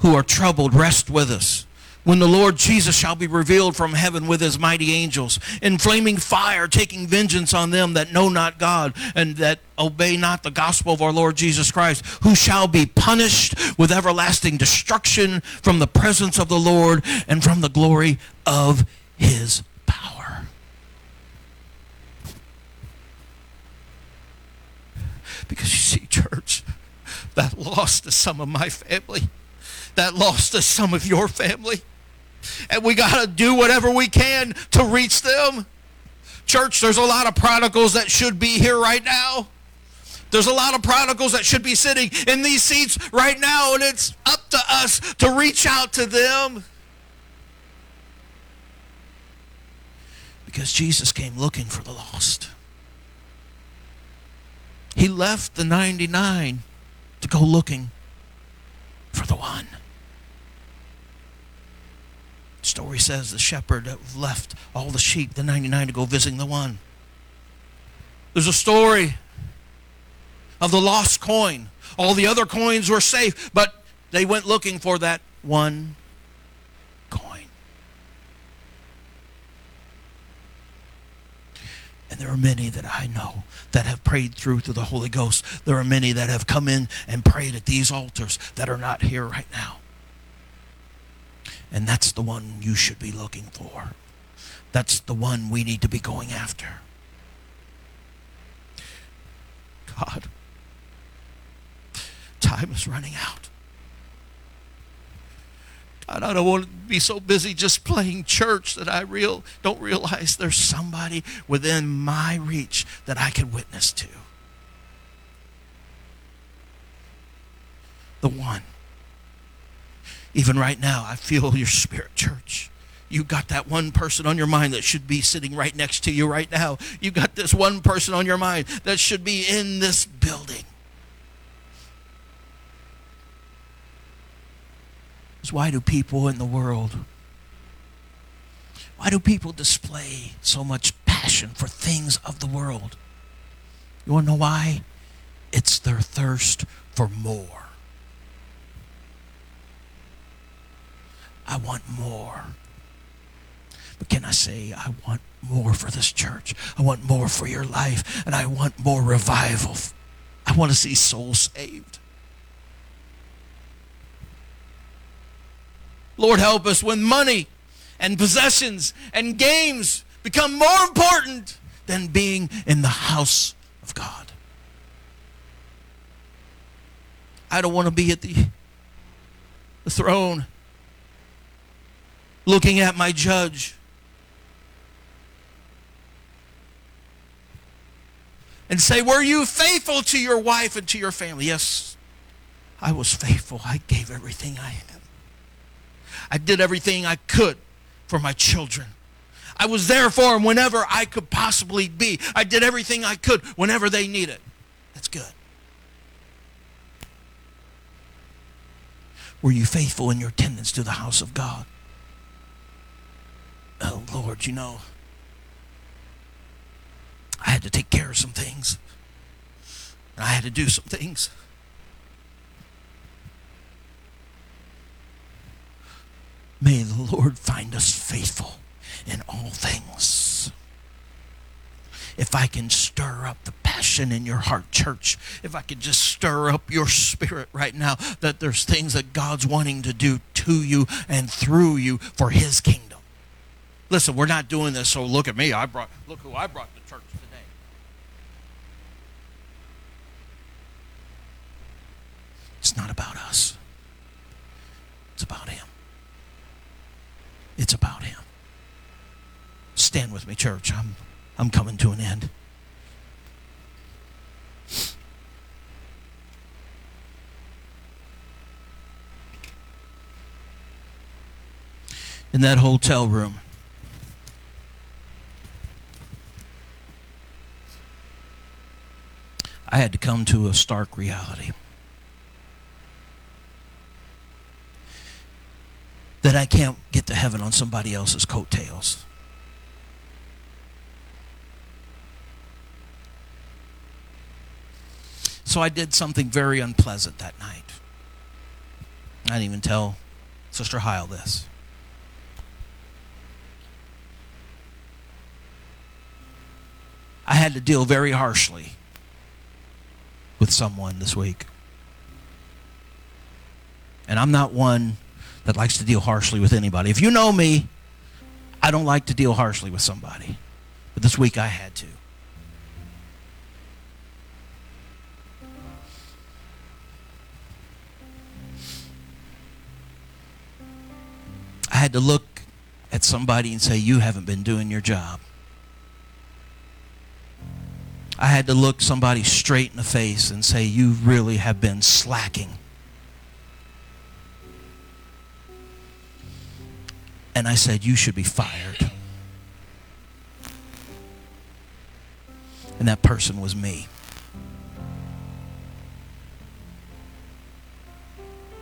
who 0.00 0.14
are 0.14 0.22
troubled, 0.22 0.74
rest 0.74 1.10
with 1.10 1.30
us 1.30 1.65
when 2.06 2.20
the 2.20 2.28
Lord 2.28 2.54
Jesus 2.54 2.96
shall 2.96 3.16
be 3.16 3.26
revealed 3.26 3.74
from 3.74 3.92
heaven 3.92 4.28
with 4.28 4.40
his 4.40 4.60
mighty 4.60 4.92
angels, 4.92 5.40
in 5.60 5.76
flaming 5.76 6.18
fire, 6.18 6.68
taking 6.68 7.04
vengeance 7.08 7.52
on 7.52 7.70
them 7.70 7.94
that 7.94 8.12
know 8.12 8.28
not 8.28 8.60
God 8.60 8.94
and 9.16 9.34
that 9.38 9.58
obey 9.76 10.16
not 10.16 10.44
the 10.44 10.52
gospel 10.52 10.92
of 10.92 11.02
our 11.02 11.10
Lord 11.12 11.34
Jesus 11.34 11.72
Christ, 11.72 12.06
who 12.22 12.36
shall 12.36 12.68
be 12.68 12.86
punished 12.86 13.56
with 13.76 13.90
everlasting 13.90 14.56
destruction 14.56 15.40
from 15.40 15.80
the 15.80 15.88
presence 15.88 16.38
of 16.38 16.48
the 16.48 16.60
Lord 16.60 17.04
and 17.26 17.42
from 17.42 17.60
the 17.60 17.68
glory 17.68 18.20
of 18.46 18.86
his 19.16 19.64
power. 19.86 20.46
Because 25.48 25.72
you 25.72 25.98
see, 25.98 26.06
church, 26.06 26.62
that 27.34 27.58
lost 27.58 28.06
is 28.06 28.14
some 28.14 28.40
of 28.40 28.46
my 28.46 28.68
family. 28.68 29.22
That 29.96 30.14
lost 30.14 30.54
is 30.54 30.64
some 30.64 30.94
of 30.94 31.04
your 31.04 31.26
family 31.26 31.82
and 32.70 32.84
we 32.84 32.94
got 32.94 33.20
to 33.20 33.26
do 33.26 33.54
whatever 33.54 33.90
we 33.90 34.08
can 34.08 34.54
to 34.72 34.84
reach 34.84 35.22
them. 35.22 35.66
Church, 36.46 36.80
there's 36.80 36.98
a 36.98 37.02
lot 37.02 37.26
of 37.26 37.34
prodigals 37.34 37.94
that 37.94 38.10
should 38.10 38.38
be 38.38 38.58
here 38.58 38.78
right 38.78 39.04
now. 39.04 39.48
There's 40.30 40.46
a 40.46 40.52
lot 40.52 40.74
of 40.74 40.82
prodigals 40.82 41.32
that 41.32 41.44
should 41.44 41.62
be 41.62 41.74
sitting 41.74 42.10
in 42.26 42.42
these 42.42 42.62
seats 42.62 42.98
right 43.12 43.38
now, 43.38 43.74
and 43.74 43.82
it's 43.82 44.14
up 44.24 44.48
to 44.50 44.58
us 44.68 45.00
to 45.14 45.30
reach 45.30 45.66
out 45.66 45.92
to 45.94 46.06
them. 46.06 46.64
Because 50.44 50.72
Jesus 50.72 51.12
came 51.12 51.36
looking 51.36 51.66
for 51.66 51.82
the 51.82 51.92
lost. 51.92 52.50
He 54.94 55.08
left 55.08 55.54
the 55.54 55.64
99 55.64 56.62
to 57.20 57.28
go 57.28 57.40
looking 57.40 57.90
for 59.12 59.26
the 59.26 59.36
one 59.36 59.66
story 62.66 62.98
says 62.98 63.30
the 63.30 63.38
shepherd 63.38 63.88
left 64.16 64.54
all 64.74 64.90
the 64.90 64.98
sheep, 64.98 65.34
the 65.34 65.42
99, 65.42 65.86
to 65.86 65.92
go 65.92 66.04
visiting 66.04 66.38
the 66.38 66.46
one. 66.46 66.78
There's 68.34 68.46
a 68.46 68.52
story 68.52 69.14
of 70.60 70.70
the 70.70 70.80
lost 70.80 71.20
coin. 71.20 71.70
All 71.98 72.14
the 72.14 72.26
other 72.26 72.44
coins 72.44 72.90
were 72.90 73.00
safe, 73.00 73.50
but 73.54 73.82
they 74.10 74.24
went 74.24 74.44
looking 74.44 74.78
for 74.78 74.98
that 74.98 75.20
one 75.42 75.96
coin. 77.08 77.44
And 82.10 82.20
there 82.20 82.28
are 82.28 82.36
many 82.36 82.68
that 82.68 82.84
I 82.84 83.06
know 83.06 83.44
that 83.72 83.86
have 83.86 84.04
prayed 84.04 84.34
through 84.34 84.60
to 84.62 84.72
the 84.72 84.84
Holy 84.84 85.08
Ghost. 85.08 85.44
There 85.64 85.76
are 85.76 85.84
many 85.84 86.12
that 86.12 86.28
have 86.28 86.46
come 86.46 86.68
in 86.68 86.88
and 87.08 87.24
prayed 87.24 87.54
at 87.54 87.66
these 87.66 87.90
altars 87.90 88.38
that 88.54 88.68
are 88.68 88.78
not 88.78 89.02
here 89.02 89.24
right 89.24 89.46
now. 89.52 89.78
And 91.72 91.86
that's 91.86 92.12
the 92.12 92.22
one 92.22 92.58
you 92.60 92.74
should 92.74 92.98
be 92.98 93.12
looking 93.12 93.44
for. 93.44 93.92
That's 94.72 95.00
the 95.00 95.14
one 95.14 95.50
we 95.50 95.64
need 95.64 95.80
to 95.82 95.88
be 95.88 95.98
going 95.98 96.30
after. 96.32 96.66
God, 99.98 100.24
time 102.40 102.70
is 102.72 102.86
running 102.86 103.14
out. 103.14 103.48
God, 106.06 106.22
I 106.22 106.32
don't 106.34 106.46
want 106.46 106.64
to 106.64 106.70
be 106.70 107.00
so 107.00 107.18
busy 107.18 107.52
just 107.52 107.84
playing 107.84 108.24
church 108.24 108.74
that 108.76 108.88
I 108.88 109.00
real 109.00 109.42
don't 109.62 109.80
realize 109.80 110.36
there's 110.36 110.56
somebody 110.56 111.24
within 111.48 111.88
my 111.88 112.36
reach 112.36 112.86
that 113.06 113.18
I 113.18 113.30
can 113.30 113.50
witness 113.50 113.92
to. 113.92 114.08
The 118.20 118.28
one 118.28 118.62
even 120.36 120.58
right 120.58 120.78
now, 120.78 121.04
I 121.08 121.16
feel 121.16 121.56
your 121.56 121.66
spirit, 121.66 122.14
church. 122.14 122.70
You 123.08 123.24
got 123.24 123.48
that 123.48 123.68
one 123.68 123.90
person 123.90 124.26
on 124.26 124.36
your 124.36 124.46
mind 124.46 124.74
that 124.74 124.84
should 124.84 125.06
be 125.06 125.20
sitting 125.20 125.54
right 125.56 125.74
next 125.74 126.04
to 126.04 126.12
you 126.12 126.26
right 126.26 126.50
now. 126.50 126.78
You 127.00 127.10
got 127.10 127.34
this 127.36 127.54
one 127.54 127.80
person 127.80 128.14
on 128.14 128.26
your 128.26 128.38
mind 128.38 128.66
that 128.84 128.98
should 128.98 129.24
be 129.24 129.44
in 129.48 129.80
this 129.80 130.06
building. 130.06 130.64
why 135.52 135.70
do 135.70 135.80
people 135.80 136.26
in 136.26 136.38
the 136.38 136.44
world 136.44 136.96
why 138.96 139.10
do 139.10 139.18
people 139.18 139.52
display 139.52 140.32
so 140.40 140.64
much 140.64 140.92
passion 141.04 141.50
for 141.50 141.68
things 141.68 142.18
of 142.24 142.40
the 142.40 142.46
world? 142.46 142.96
You 144.06 144.14
want 144.14 144.26
to 144.26 144.32
know 144.32 144.38
why? 144.38 144.82
It's 145.52 145.78
their 145.78 146.00
thirst 146.00 146.64
for 146.92 147.08
more. 147.08 147.65
I 151.46 151.56
want 151.58 151.82
more. 151.88 152.44
But 153.98 154.08
can 154.08 154.24
I 154.24 154.32
say, 154.32 154.72
I 154.76 154.94
want 155.06 155.20
more 155.42 155.72
for 155.72 155.90
this 155.90 156.12
church? 156.12 156.54
I 156.76 156.82
want 156.82 157.04
more 157.04 157.28
for 157.28 157.46
your 157.46 157.64
life, 157.64 158.24
and 158.26 158.34
I 158.34 158.46
want 158.46 158.78
more 158.78 159.02
revival. 159.02 159.76
I 160.46 160.52
want 160.52 160.70
to 160.70 160.76
see 160.76 160.94
souls 160.94 161.50
saved. 161.54 161.98
Lord, 166.16 166.40
help 166.40 166.66
us 166.66 166.82
when 166.82 167.02
money 167.02 167.46
and 167.98 168.18
possessions 168.18 168.94
and 169.12 169.38
games 169.38 170.04
become 170.22 170.58
more 170.58 170.82
important 170.86 171.58
than 171.86 172.08
being 172.08 172.50
in 172.66 172.82
the 172.82 172.88
house 172.88 173.54
of 173.82 173.94
God. 173.94 174.32
I 177.50 177.60
don't 177.60 177.72
want 177.72 177.86
to 177.86 177.92
be 177.92 178.10
at 178.10 178.22
the, 178.22 178.34
the 179.84 179.90
throne 179.90 180.46
looking 182.46 182.80
at 182.80 182.96
my 182.96 183.12
judge. 183.12 183.74
And 188.70 188.80
say, 188.80 189.02
Were 189.02 189.22
you 189.22 189.44
faithful 189.44 190.02
to 190.02 190.18
your 190.18 190.38
wife 190.38 190.76
and 190.76 190.88
to 190.88 190.98
your 190.98 191.12
family? 191.12 191.44
Yes, 191.44 191.96
I 192.80 192.92
was 192.92 193.12
faithful. 193.12 193.60
I 193.64 193.80
gave 193.86 194.10
everything 194.10 194.58
I 194.58 194.70
had. 194.70 195.00
I 196.30 196.38
did 196.38 196.60
everything 196.60 197.06
I 197.06 197.16
could 197.16 197.58
for 198.08 198.18
my 198.18 198.32
children. 198.32 198.88
I 199.56 199.66
was 199.66 199.88
there 199.88 200.10
for 200.10 200.34
them 200.34 200.42
whenever 200.42 200.84
I 200.90 201.04
could 201.04 201.30
possibly 201.30 201.88
be. 201.88 202.20
I 202.34 202.44
did 202.44 202.62
everything 202.62 203.04
I 203.04 203.14
could 203.14 203.42
whenever 203.56 203.88
they 203.88 204.06
needed. 204.06 204.38
That's 204.94 205.08
good. 205.08 205.32
Were 209.40 209.52
you 209.52 209.64
faithful 209.64 210.10
in 210.10 210.18
your 210.18 210.30
attendance 210.30 210.72
to 210.72 210.82
the 210.82 210.92
house 210.92 211.20
of 211.20 211.32
God? 211.32 211.66
Oh, 213.80 214.02
Lord, 214.12 214.46
you 214.46 214.52
know, 214.52 214.78
I 217.44 217.50
had 217.50 217.62
to 217.62 217.70
take 217.70 217.90
care 217.90 218.10
of 218.10 218.16
some 218.16 218.30
things. 218.30 218.78
I 220.18 220.26
had 220.26 220.44
to 220.44 220.50
do 220.50 220.68
some 220.68 220.84
things. 220.84 221.28
May 226.60 226.82
the 226.82 227.16
Lord 227.16 227.38
find 227.38 227.74
us 227.74 227.92
faithful 227.92 228.54
in 229.06 229.22
all 229.28 229.50
things. 229.50 230.50
If 232.16 232.34
I 232.34 232.46
can 232.46 232.70
stir 232.70 233.26
up 233.26 233.44
the 233.44 233.52
passion 233.62 234.10
in 234.10 234.24
your 234.24 234.38
heart, 234.38 234.70
church, 234.72 235.18
if 235.42 235.54
I 235.54 235.60
can 235.60 235.80
just 235.80 236.00
stir 236.00 236.48
up 236.48 236.70
your 236.70 236.86
spirit 236.86 237.50
right 237.52 237.74
now, 237.74 237.96
that 238.20 238.40
there's 238.40 238.64
things 238.64 238.94
that 238.94 239.12
God's 239.12 239.46
wanting 239.46 239.82
to 239.82 239.92
do 239.92 240.20
to 240.34 240.64
you 240.64 240.86
and 241.08 241.30
through 241.30 241.76
you 241.76 241.98
for 241.98 242.30
His 242.30 242.62
kingdom. 242.62 243.00
Listen, 243.88 244.16
we're 244.16 244.26
not 244.26 244.48
doing 244.48 244.72
this, 244.72 244.88
so 244.88 245.04
look 245.04 245.28
at 245.28 245.36
me. 245.36 245.52
I 245.52 245.66
brought 245.66 245.88
look 246.08 246.18
who 246.20 246.34
I 246.34 246.46
brought 246.46 246.74
to 246.74 246.80
church 246.90 247.02
today. 247.12 247.44
It's 252.58 252.76
not 252.76 252.90
about 252.90 253.16
us. 253.16 253.56
It's 255.14 255.22
about 255.22 255.48
Him. 255.48 255.66
It's 257.56 257.72
about 257.72 258.02
Him. 258.02 258.18
Stand 259.76 260.12
with 260.12 260.26
me, 260.26 260.34
church. 260.34 260.72
I'm, 260.74 260.96
I'm 261.38 261.50
coming 261.50 261.76
to 261.78 261.92
an 261.92 262.00
end. 262.00 262.28
In 272.32 272.40
that 272.40 272.58
hotel 272.58 273.06
room, 273.06 273.36
I 279.68 279.78
had 279.78 279.92
to 279.92 279.98
come 279.98 280.24
to 280.26 280.48
a 280.48 280.54
stark 280.54 280.96
reality. 280.96 281.52
that 286.26 286.34
I 286.34 286.44
can't 286.44 286.76
get 286.90 287.06
to 287.06 287.14
heaven 287.14 287.40
on 287.40 287.52
somebody 287.52 287.94
else's 287.94 288.24
coattails. 288.24 289.04
So 295.44 295.62
I 295.62 295.68
did 295.68 295.94
something 295.94 296.28
very 296.28 296.58
unpleasant 296.58 297.18
that 297.18 297.38
night. 297.38 297.74
I 299.26 299.34
didn't 299.34 299.42
even 299.44 299.60
tell 299.60 299.98
Sister 300.50 300.80
Heil 300.80 301.06
this. 301.06 301.46
I 307.24 307.34
had 307.36 307.54
to 307.54 307.60
deal 307.60 307.84
very 307.84 308.10
harshly 308.10 308.72
with 310.38 310.50
someone 310.50 310.98
this 310.98 311.16
week. 311.16 311.46
And 314.08 314.18
I'm 314.18 314.30
not 314.30 314.52
one 314.52 314.96
that 315.44 315.56
likes 315.56 315.78
to 315.78 315.84
deal 315.84 316.00
harshly 316.00 316.40
with 316.40 316.52
anybody. 316.52 316.90
If 316.90 317.00
you 317.00 317.10
know 317.10 317.32
me, 317.32 317.68
I 318.62 318.70
don't 318.70 318.84
like 318.84 319.06
to 319.06 319.14
deal 319.14 319.32
harshly 319.32 319.70
with 319.70 319.80
somebody. 319.80 320.38
But 320.94 321.02
this 321.02 321.18
week 321.18 321.38
I 321.38 321.46
had 321.46 321.74
to. 321.76 321.86
I 331.70 331.76
had 331.78 331.92
to 331.92 332.00
look 332.00 332.42
at 332.90 333.04
somebody 333.04 333.52
and 333.52 333.60
say, 333.60 333.76
You 333.76 333.98
haven't 333.98 334.24
been 334.24 334.42
doing 334.42 334.70
your 334.70 334.80
job. 334.80 335.20
I 338.18 338.26
had 338.26 338.46
to 338.46 338.54
look 338.54 338.80
somebody 338.80 339.22
straight 339.22 339.70
in 339.70 339.76
the 339.76 339.84
face 339.84 340.30
and 340.30 340.44
say, 340.44 340.64
You 340.64 340.92
really 340.92 341.36
have 341.36 341.60
been 341.60 341.82
slacking. 341.82 342.50
And 347.34 347.46
I 347.46 347.54
said, 347.54 347.84
You 347.84 347.94
should 347.94 348.14
be 348.14 348.22
fired. 348.22 348.90
And 352.78 352.88
that 352.88 353.02
person 353.02 353.40
was 353.40 353.54
me. 353.54 353.86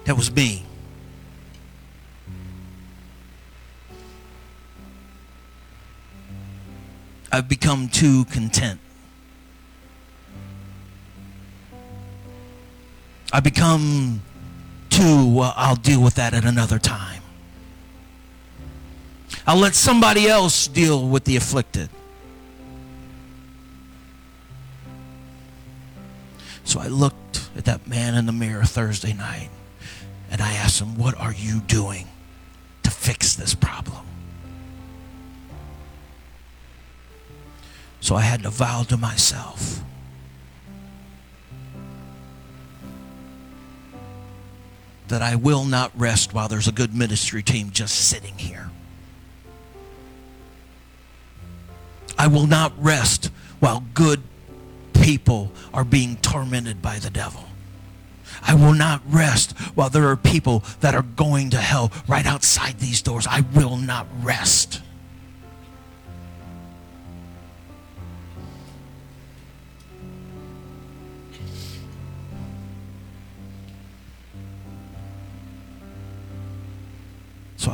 That 0.05 0.16
was 0.16 0.30
me. 0.30 0.64
I've 7.32 7.48
become 7.48 7.88
too 7.88 8.24
content. 8.26 8.80
I 13.35 13.41
become 13.41 14.22
too, 14.91 15.28
well, 15.35 15.53
I'll 15.57 15.74
deal 15.74 16.01
with 16.01 16.14
that 16.14 16.35
at 16.35 16.45
another 16.45 16.78
time. 16.78 17.20
I'll 19.45 19.59
let 19.59 19.74
somebody 19.74 20.28
else 20.28 20.68
deal 20.68 21.09
with 21.09 21.24
the 21.24 21.35
afflicted. 21.35 21.89
So 26.62 26.78
I 26.78 26.87
looked 26.87 27.51
at 27.57 27.64
that 27.64 27.89
man 27.89 28.14
in 28.14 28.26
the 28.26 28.32
mirror 28.32 28.62
Thursday 28.62 29.12
night 29.12 29.51
and 30.30 30.41
I 30.41 30.53
asked 30.53 30.80
him, 30.80 30.97
What 30.97 31.18
are 31.18 31.35
you 31.35 31.59
doing 31.62 32.07
to 32.85 32.91
fix 32.91 33.35
this 33.35 33.53
problem? 33.53 34.07
So 38.01 38.14
I 38.14 38.20
had 38.20 38.45
to 38.45 38.51
vow 38.51 38.85
to 38.85 38.97
myself 38.97 39.82
that 45.09 45.22
I 45.22 45.36
will 45.36 45.64
not 45.64 45.92
rest 45.94 46.32
while 46.32 46.48
there's 46.48 46.68
a 46.68 46.72
good 46.72 46.94
ministry 46.94 47.42
team 47.42 47.70
just 47.70 48.09
sitting 48.09 48.36
here. 48.38 48.70
I 52.16 52.26
will 52.26 52.46
not 52.46 52.72
rest 52.78 53.30
while 53.61 53.84
good 53.92 54.22
people 54.92 55.52
are 55.72 55.84
being 55.84 56.16
tormented 56.16 56.80
by 56.80 56.98
the 56.98 57.11
devil. 57.11 57.44
I 58.42 58.55
will 58.55 58.74
not 58.74 59.02
rest 59.07 59.52
while 59.74 59.90
there 59.90 60.09
are 60.09 60.16
people 60.16 60.64
that 60.80 60.94
are 60.94 61.02
going 61.02 61.50
to 61.50 61.59
hell 61.59 61.92
right 62.09 62.26
outside 62.26 62.78
these 62.78 63.02
doors. 63.02 63.26
I 63.28 63.40
will 63.55 63.76
not 63.76 64.07
rest. 64.22 64.80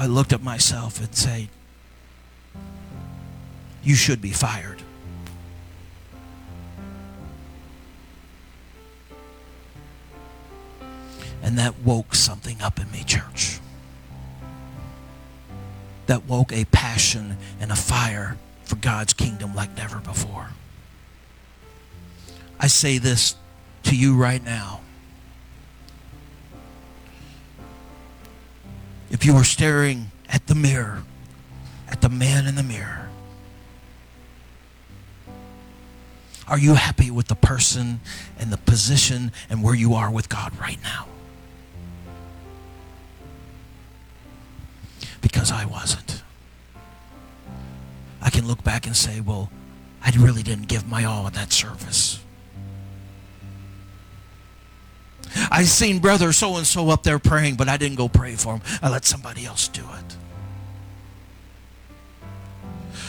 I 0.01 0.07
looked 0.07 0.33
at 0.33 0.43
myself 0.43 0.99
and 0.99 1.15
said, 1.15 1.49
you 3.83 3.95
should 3.95 4.23
be 4.23 4.31
fired. 4.31 4.81
And 11.43 11.59
that 11.59 11.81
woke 11.81 12.15
something 12.15 12.63
up 12.63 12.81
in 12.81 12.91
me, 12.91 13.05
church. 13.05 13.61
That 16.07 16.25
woke 16.25 16.51
a 16.51 16.65
passion 16.65 17.37
and 17.61 17.71
a 17.71 17.77
fire 17.77 18.39
for 18.65 18.77
God's 18.77 19.13
kingdom 19.13 19.55
like 19.55 19.77
never 19.77 19.99
before. 19.99 20.49
I 22.59 22.69
say 22.69 22.97
this 22.97 23.35
to 23.83 23.95
you 23.95 24.17
right 24.17 24.43
now. 24.43 24.81
If 29.11 29.25
you 29.25 29.35
were 29.35 29.45
staring 29.45 30.11
at 30.29 30.47
the 30.47 30.55
mirror, 30.55 31.03
at 31.89 32.01
the 32.01 32.09
man 32.09 32.47
in 32.47 32.55
the 32.55 32.63
mirror, 32.63 33.11
Are 36.51 36.59
you 36.59 36.75
happy 36.75 37.13
with 37.13 37.29
the 37.29 37.37
person 37.37 38.01
and 38.37 38.53
the 38.53 38.57
position 38.57 39.31
and 39.49 39.63
where 39.63 39.75
you 39.75 39.95
are 39.95 40.11
with 40.11 40.29
God 40.29 40.53
right 40.59 40.79
now? 40.83 41.07
Because 45.23 45.53
I 45.53 45.65
wasn't. 45.65 46.25
I 48.21 48.31
can 48.31 48.49
look 48.49 48.65
back 48.65 48.85
and 48.85 48.97
say, 48.97 49.21
well, 49.21 49.49
I 50.03 50.11
really 50.19 50.43
didn't 50.43 50.67
give 50.67 50.89
my 50.89 51.05
all 51.05 51.29
in 51.29 51.35
that 51.35 51.53
service. 51.53 52.19
I 55.51 55.65
seen 55.65 55.99
brother 55.99 56.33
so 56.33 56.57
and 56.57 56.67
so 56.67 56.91
up 56.91 57.03
there 57.03 57.19
praying, 57.19 57.57
but 57.57 57.69
I 57.69 57.77
didn't 57.77 57.97
go 57.97 58.09
pray 58.09 58.35
for 58.37 58.55
him. 58.55 58.63
I 58.83 58.89
let 58.89 59.05
somebody 59.05 59.45
else 59.45 59.69
do 59.69 59.83
it. 59.83 60.17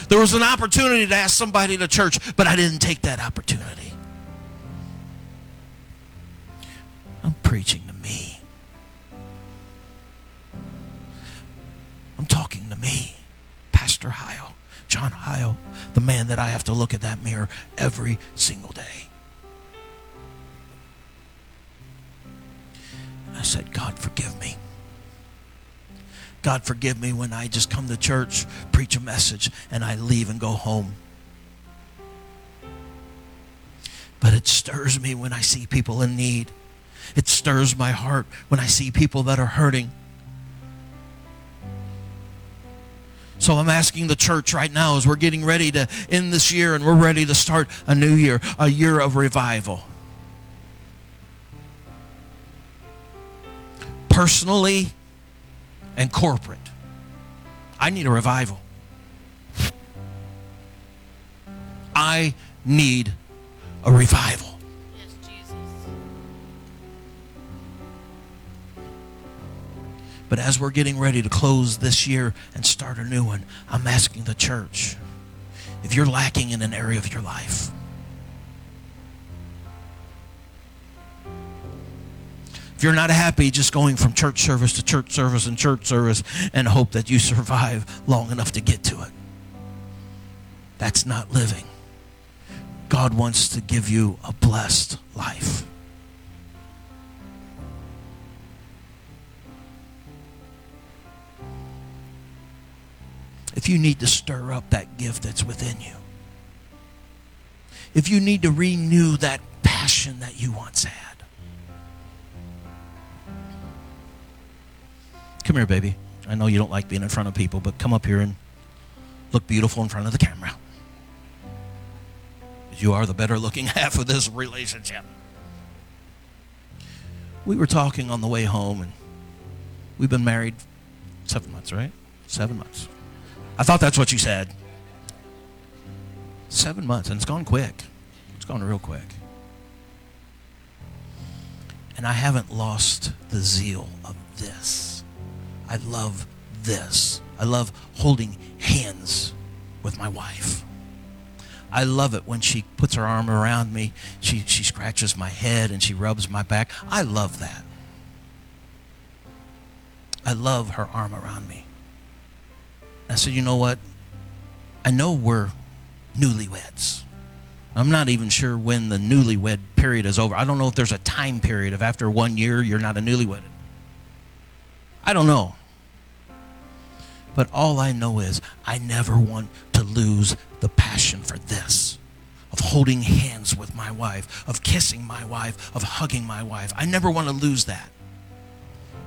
There 0.08 0.18
was 0.18 0.34
an 0.34 0.42
opportunity 0.42 1.06
to 1.06 1.14
ask 1.14 1.36
somebody 1.36 1.76
to 1.78 1.88
church, 1.88 2.18
but 2.36 2.46
I 2.46 2.56
didn't 2.56 2.80
take 2.80 3.02
that 3.02 3.18
opportunity. 3.18 3.92
I'm 7.24 7.34
preaching 7.42 7.82
to 7.86 7.94
me. 7.94 8.40
I'm 12.18 12.26
talking 12.26 12.68
to 12.68 12.76
me, 12.76 13.16
Pastor 13.72 14.10
Heil, 14.10 14.54
John 14.86 15.12
Heil, 15.12 15.56
the 15.94 16.00
man 16.00 16.26
that 16.28 16.38
I 16.38 16.48
have 16.48 16.64
to 16.64 16.72
look 16.72 16.94
at 16.94 17.00
that 17.00 17.22
mirror 17.22 17.48
every 17.78 18.18
single 18.34 18.72
day. 18.72 19.08
I 23.36 23.42
said, 23.42 23.72
God, 23.72 23.98
forgive 23.98 24.38
me. 24.40 24.56
God, 26.42 26.64
forgive 26.64 27.00
me 27.00 27.12
when 27.12 27.32
I 27.32 27.46
just 27.46 27.70
come 27.70 27.88
to 27.88 27.96
church, 27.96 28.46
preach 28.72 28.96
a 28.96 29.00
message, 29.00 29.50
and 29.70 29.84
I 29.84 29.94
leave 29.94 30.28
and 30.28 30.40
go 30.40 30.50
home. 30.50 30.94
But 34.20 34.34
it 34.34 34.46
stirs 34.46 35.00
me 35.00 35.14
when 35.14 35.32
I 35.32 35.40
see 35.40 35.66
people 35.66 36.02
in 36.02 36.16
need. 36.16 36.50
It 37.16 37.28
stirs 37.28 37.76
my 37.76 37.90
heart 37.90 38.26
when 38.48 38.60
I 38.60 38.66
see 38.66 38.90
people 38.90 39.24
that 39.24 39.38
are 39.38 39.46
hurting. 39.46 39.90
So 43.38 43.54
I'm 43.54 43.68
asking 43.68 44.06
the 44.06 44.14
church 44.14 44.54
right 44.54 44.72
now 44.72 44.96
as 44.96 45.06
we're 45.06 45.16
getting 45.16 45.44
ready 45.44 45.72
to 45.72 45.88
end 46.08 46.32
this 46.32 46.52
year 46.52 46.76
and 46.76 46.86
we're 46.86 46.94
ready 46.94 47.26
to 47.26 47.34
start 47.34 47.68
a 47.88 47.94
new 47.94 48.14
year, 48.14 48.40
a 48.56 48.68
year 48.68 49.00
of 49.00 49.16
revival. 49.16 49.82
Personally 54.22 54.86
and 55.96 56.12
corporate. 56.12 56.60
I 57.80 57.90
need 57.90 58.06
a 58.06 58.10
revival. 58.10 58.60
I 61.92 62.34
need 62.64 63.14
a 63.82 63.90
revival. 63.90 64.60
But 70.28 70.38
as 70.38 70.60
we're 70.60 70.70
getting 70.70 71.00
ready 71.00 71.20
to 71.20 71.28
close 71.28 71.78
this 71.78 72.06
year 72.06 72.32
and 72.54 72.64
start 72.64 72.98
a 72.98 73.04
new 73.04 73.24
one, 73.24 73.42
I'm 73.68 73.88
asking 73.88 74.22
the 74.22 74.34
church 74.34 74.94
if 75.82 75.96
you're 75.96 76.06
lacking 76.06 76.50
in 76.50 76.62
an 76.62 76.72
area 76.72 77.00
of 77.00 77.12
your 77.12 77.22
life, 77.22 77.72
if 82.82 82.84
you're 82.84 82.92
not 82.92 83.10
happy 83.10 83.48
just 83.48 83.72
going 83.72 83.94
from 83.94 84.12
church 84.12 84.42
service 84.42 84.72
to 84.72 84.82
church 84.82 85.12
service 85.12 85.46
and 85.46 85.56
church 85.56 85.86
service 85.86 86.24
and 86.52 86.66
hope 86.66 86.90
that 86.90 87.08
you 87.08 87.20
survive 87.20 88.02
long 88.08 88.32
enough 88.32 88.50
to 88.50 88.60
get 88.60 88.82
to 88.82 89.00
it, 89.02 89.10
that's 90.78 91.06
not 91.06 91.30
living. 91.30 91.62
God 92.88 93.14
wants 93.14 93.50
to 93.50 93.60
give 93.60 93.88
you 93.88 94.18
a 94.24 94.32
blessed 94.32 94.98
life. 95.14 95.64
if 103.54 103.68
you 103.68 103.78
need 103.78 104.00
to 104.00 104.08
stir 104.08 104.52
up 104.52 104.68
that 104.70 104.98
gift 104.98 105.22
that's 105.22 105.44
within 105.44 105.80
you, 105.80 105.94
if 107.94 108.08
you 108.08 108.18
need 108.18 108.42
to 108.42 108.50
renew 108.50 109.16
that 109.18 109.40
passion 109.62 110.18
that 110.18 110.42
you 110.42 110.50
once 110.50 110.82
had. 110.82 111.11
Come 115.44 115.56
here, 115.56 115.66
baby. 115.66 115.96
I 116.28 116.34
know 116.34 116.46
you 116.46 116.58
don't 116.58 116.70
like 116.70 116.88
being 116.88 117.02
in 117.02 117.08
front 117.08 117.28
of 117.28 117.34
people, 117.34 117.60
but 117.60 117.78
come 117.78 117.92
up 117.92 118.06
here 118.06 118.20
and 118.20 118.36
look 119.32 119.46
beautiful 119.46 119.82
in 119.82 119.88
front 119.88 120.06
of 120.06 120.12
the 120.12 120.18
camera. 120.18 120.54
You 122.76 122.92
are 122.92 123.06
the 123.06 123.14
better 123.14 123.38
looking 123.38 123.66
half 123.78 123.98
of 123.98 124.06
this 124.06 124.28
relationship. 124.28 125.04
We 127.44 127.56
were 127.56 127.66
talking 127.66 128.10
on 128.10 128.20
the 128.20 128.28
way 128.28 128.44
home, 128.44 128.82
and 128.82 128.92
we've 129.98 130.10
been 130.10 130.24
married 130.24 130.54
seven 131.24 131.52
months, 131.52 131.72
right? 131.72 131.90
Seven 132.28 132.56
months. 132.56 132.88
I 133.58 133.64
thought 133.64 133.80
that's 133.80 133.98
what 133.98 134.12
you 134.12 134.18
said. 134.18 134.54
Seven 136.48 136.86
months, 136.86 137.10
and 137.10 137.16
it's 137.16 137.24
gone 137.24 137.44
quick. 137.44 137.82
It's 138.36 138.44
gone 138.44 138.62
real 138.62 138.78
quick. 138.78 139.02
And 141.96 142.06
I 142.06 142.12
haven't 142.12 142.52
lost 142.52 143.12
the 143.30 143.38
zeal 143.38 143.88
of 144.04 144.16
this. 144.36 145.01
I 145.72 145.76
love 145.76 146.26
this. 146.64 147.22
I 147.38 147.44
love 147.44 147.72
holding 147.94 148.36
hands 148.58 149.32
with 149.82 149.98
my 149.98 150.06
wife. 150.06 150.64
I 151.72 151.84
love 151.84 152.14
it 152.14 152.24
when 152.26 152.42
she 152.42 152.66
puts 152.76 152.94
her 152.96 153.06
arm 153.06 153.30
around 153.30 153.72
me. 153.72 153.94
She, 154.20 154.40
she 154.40 154.64
scratches 154.64 155.16
my 155.16 155.30
head 155.30 155.70
and 155.70 155.82
she 155.82 155.94
rubs 155.94 156.28
my 156.28 156.42
back. 156.42 156.70
I 156.90 157.00
love 157.00 157.38
that. 157.38 157.64
I 160.26 160.34
love 160.34 160.72
her 160.72 160.90
arm 160.92 161.14
around 161.14 161.48
me. 161.48 161.64
I 163.08 163.14
said, 163.14 163.32
you 163.32 163.40
know 163.40 163.56
what? 163.56 163.78
I 164.84 164.90
know 164.90 165.12
we're 165.14 165.52
newlyweds. 166.14 167.02
I'm 167.74 167.90
not 167.90 168.10
even 168.10 168.28
sure 168.28 168.58
when 168.58 168.90
the 168.90 168.98
newlywed 168.98 169.60
period 169.76 170.04
is 170.04 170.18
over. 170.18 170.34
I 170.34 170.44
don't 170.44 170.58
know 170.58 170.68
if 170.68 170.74
there's 170.74 170.92
a 170.92 170.98
time 170.98 171.40
period 171.40 171.72
of 171.72 171.80
after 171.80 172.10
one 172.10 172.36
year 172.36 172.60
you're 172.60 172.78
not 172.78 172.98
a 172.98 173.00
newlywed. 173.00 173.40
I 175.02 175.14
don't 175.14 175.26
know. 175.26 175.54
But 177.34 177.48
all 177.52 177.80
I 177.80 177.92
know 177.92 178.18
is 178.18 178.40
I 178.66 178.78
never 178.78 179.18
want 179.18 179.48
to 179.72 179.82
lose 179.82 180.36
the 180.60 180.68
passion 180.68 181.22
for 181.22 181.38
this 181.38 181.98
of 182.52 182.58
holding 182.60 183.00
hands 183.00 183.56
with 183.56 183.74
my 183.74 183.90
wife, 183.90 184.46
of 184.46 184.62
kissing 184.62 185.06
my 185.06 185.24
wife, 185.24 185.74
of 185.74 185.82
hugging 185.82 186.24
my 186.24 186.42
wife. 186.42 186.70
I 186.76 186.84
never 186.84 187.10
want 187.10 187.26
to 187.28 187.32
lose 187.32 187.64
that. 187.64 187.88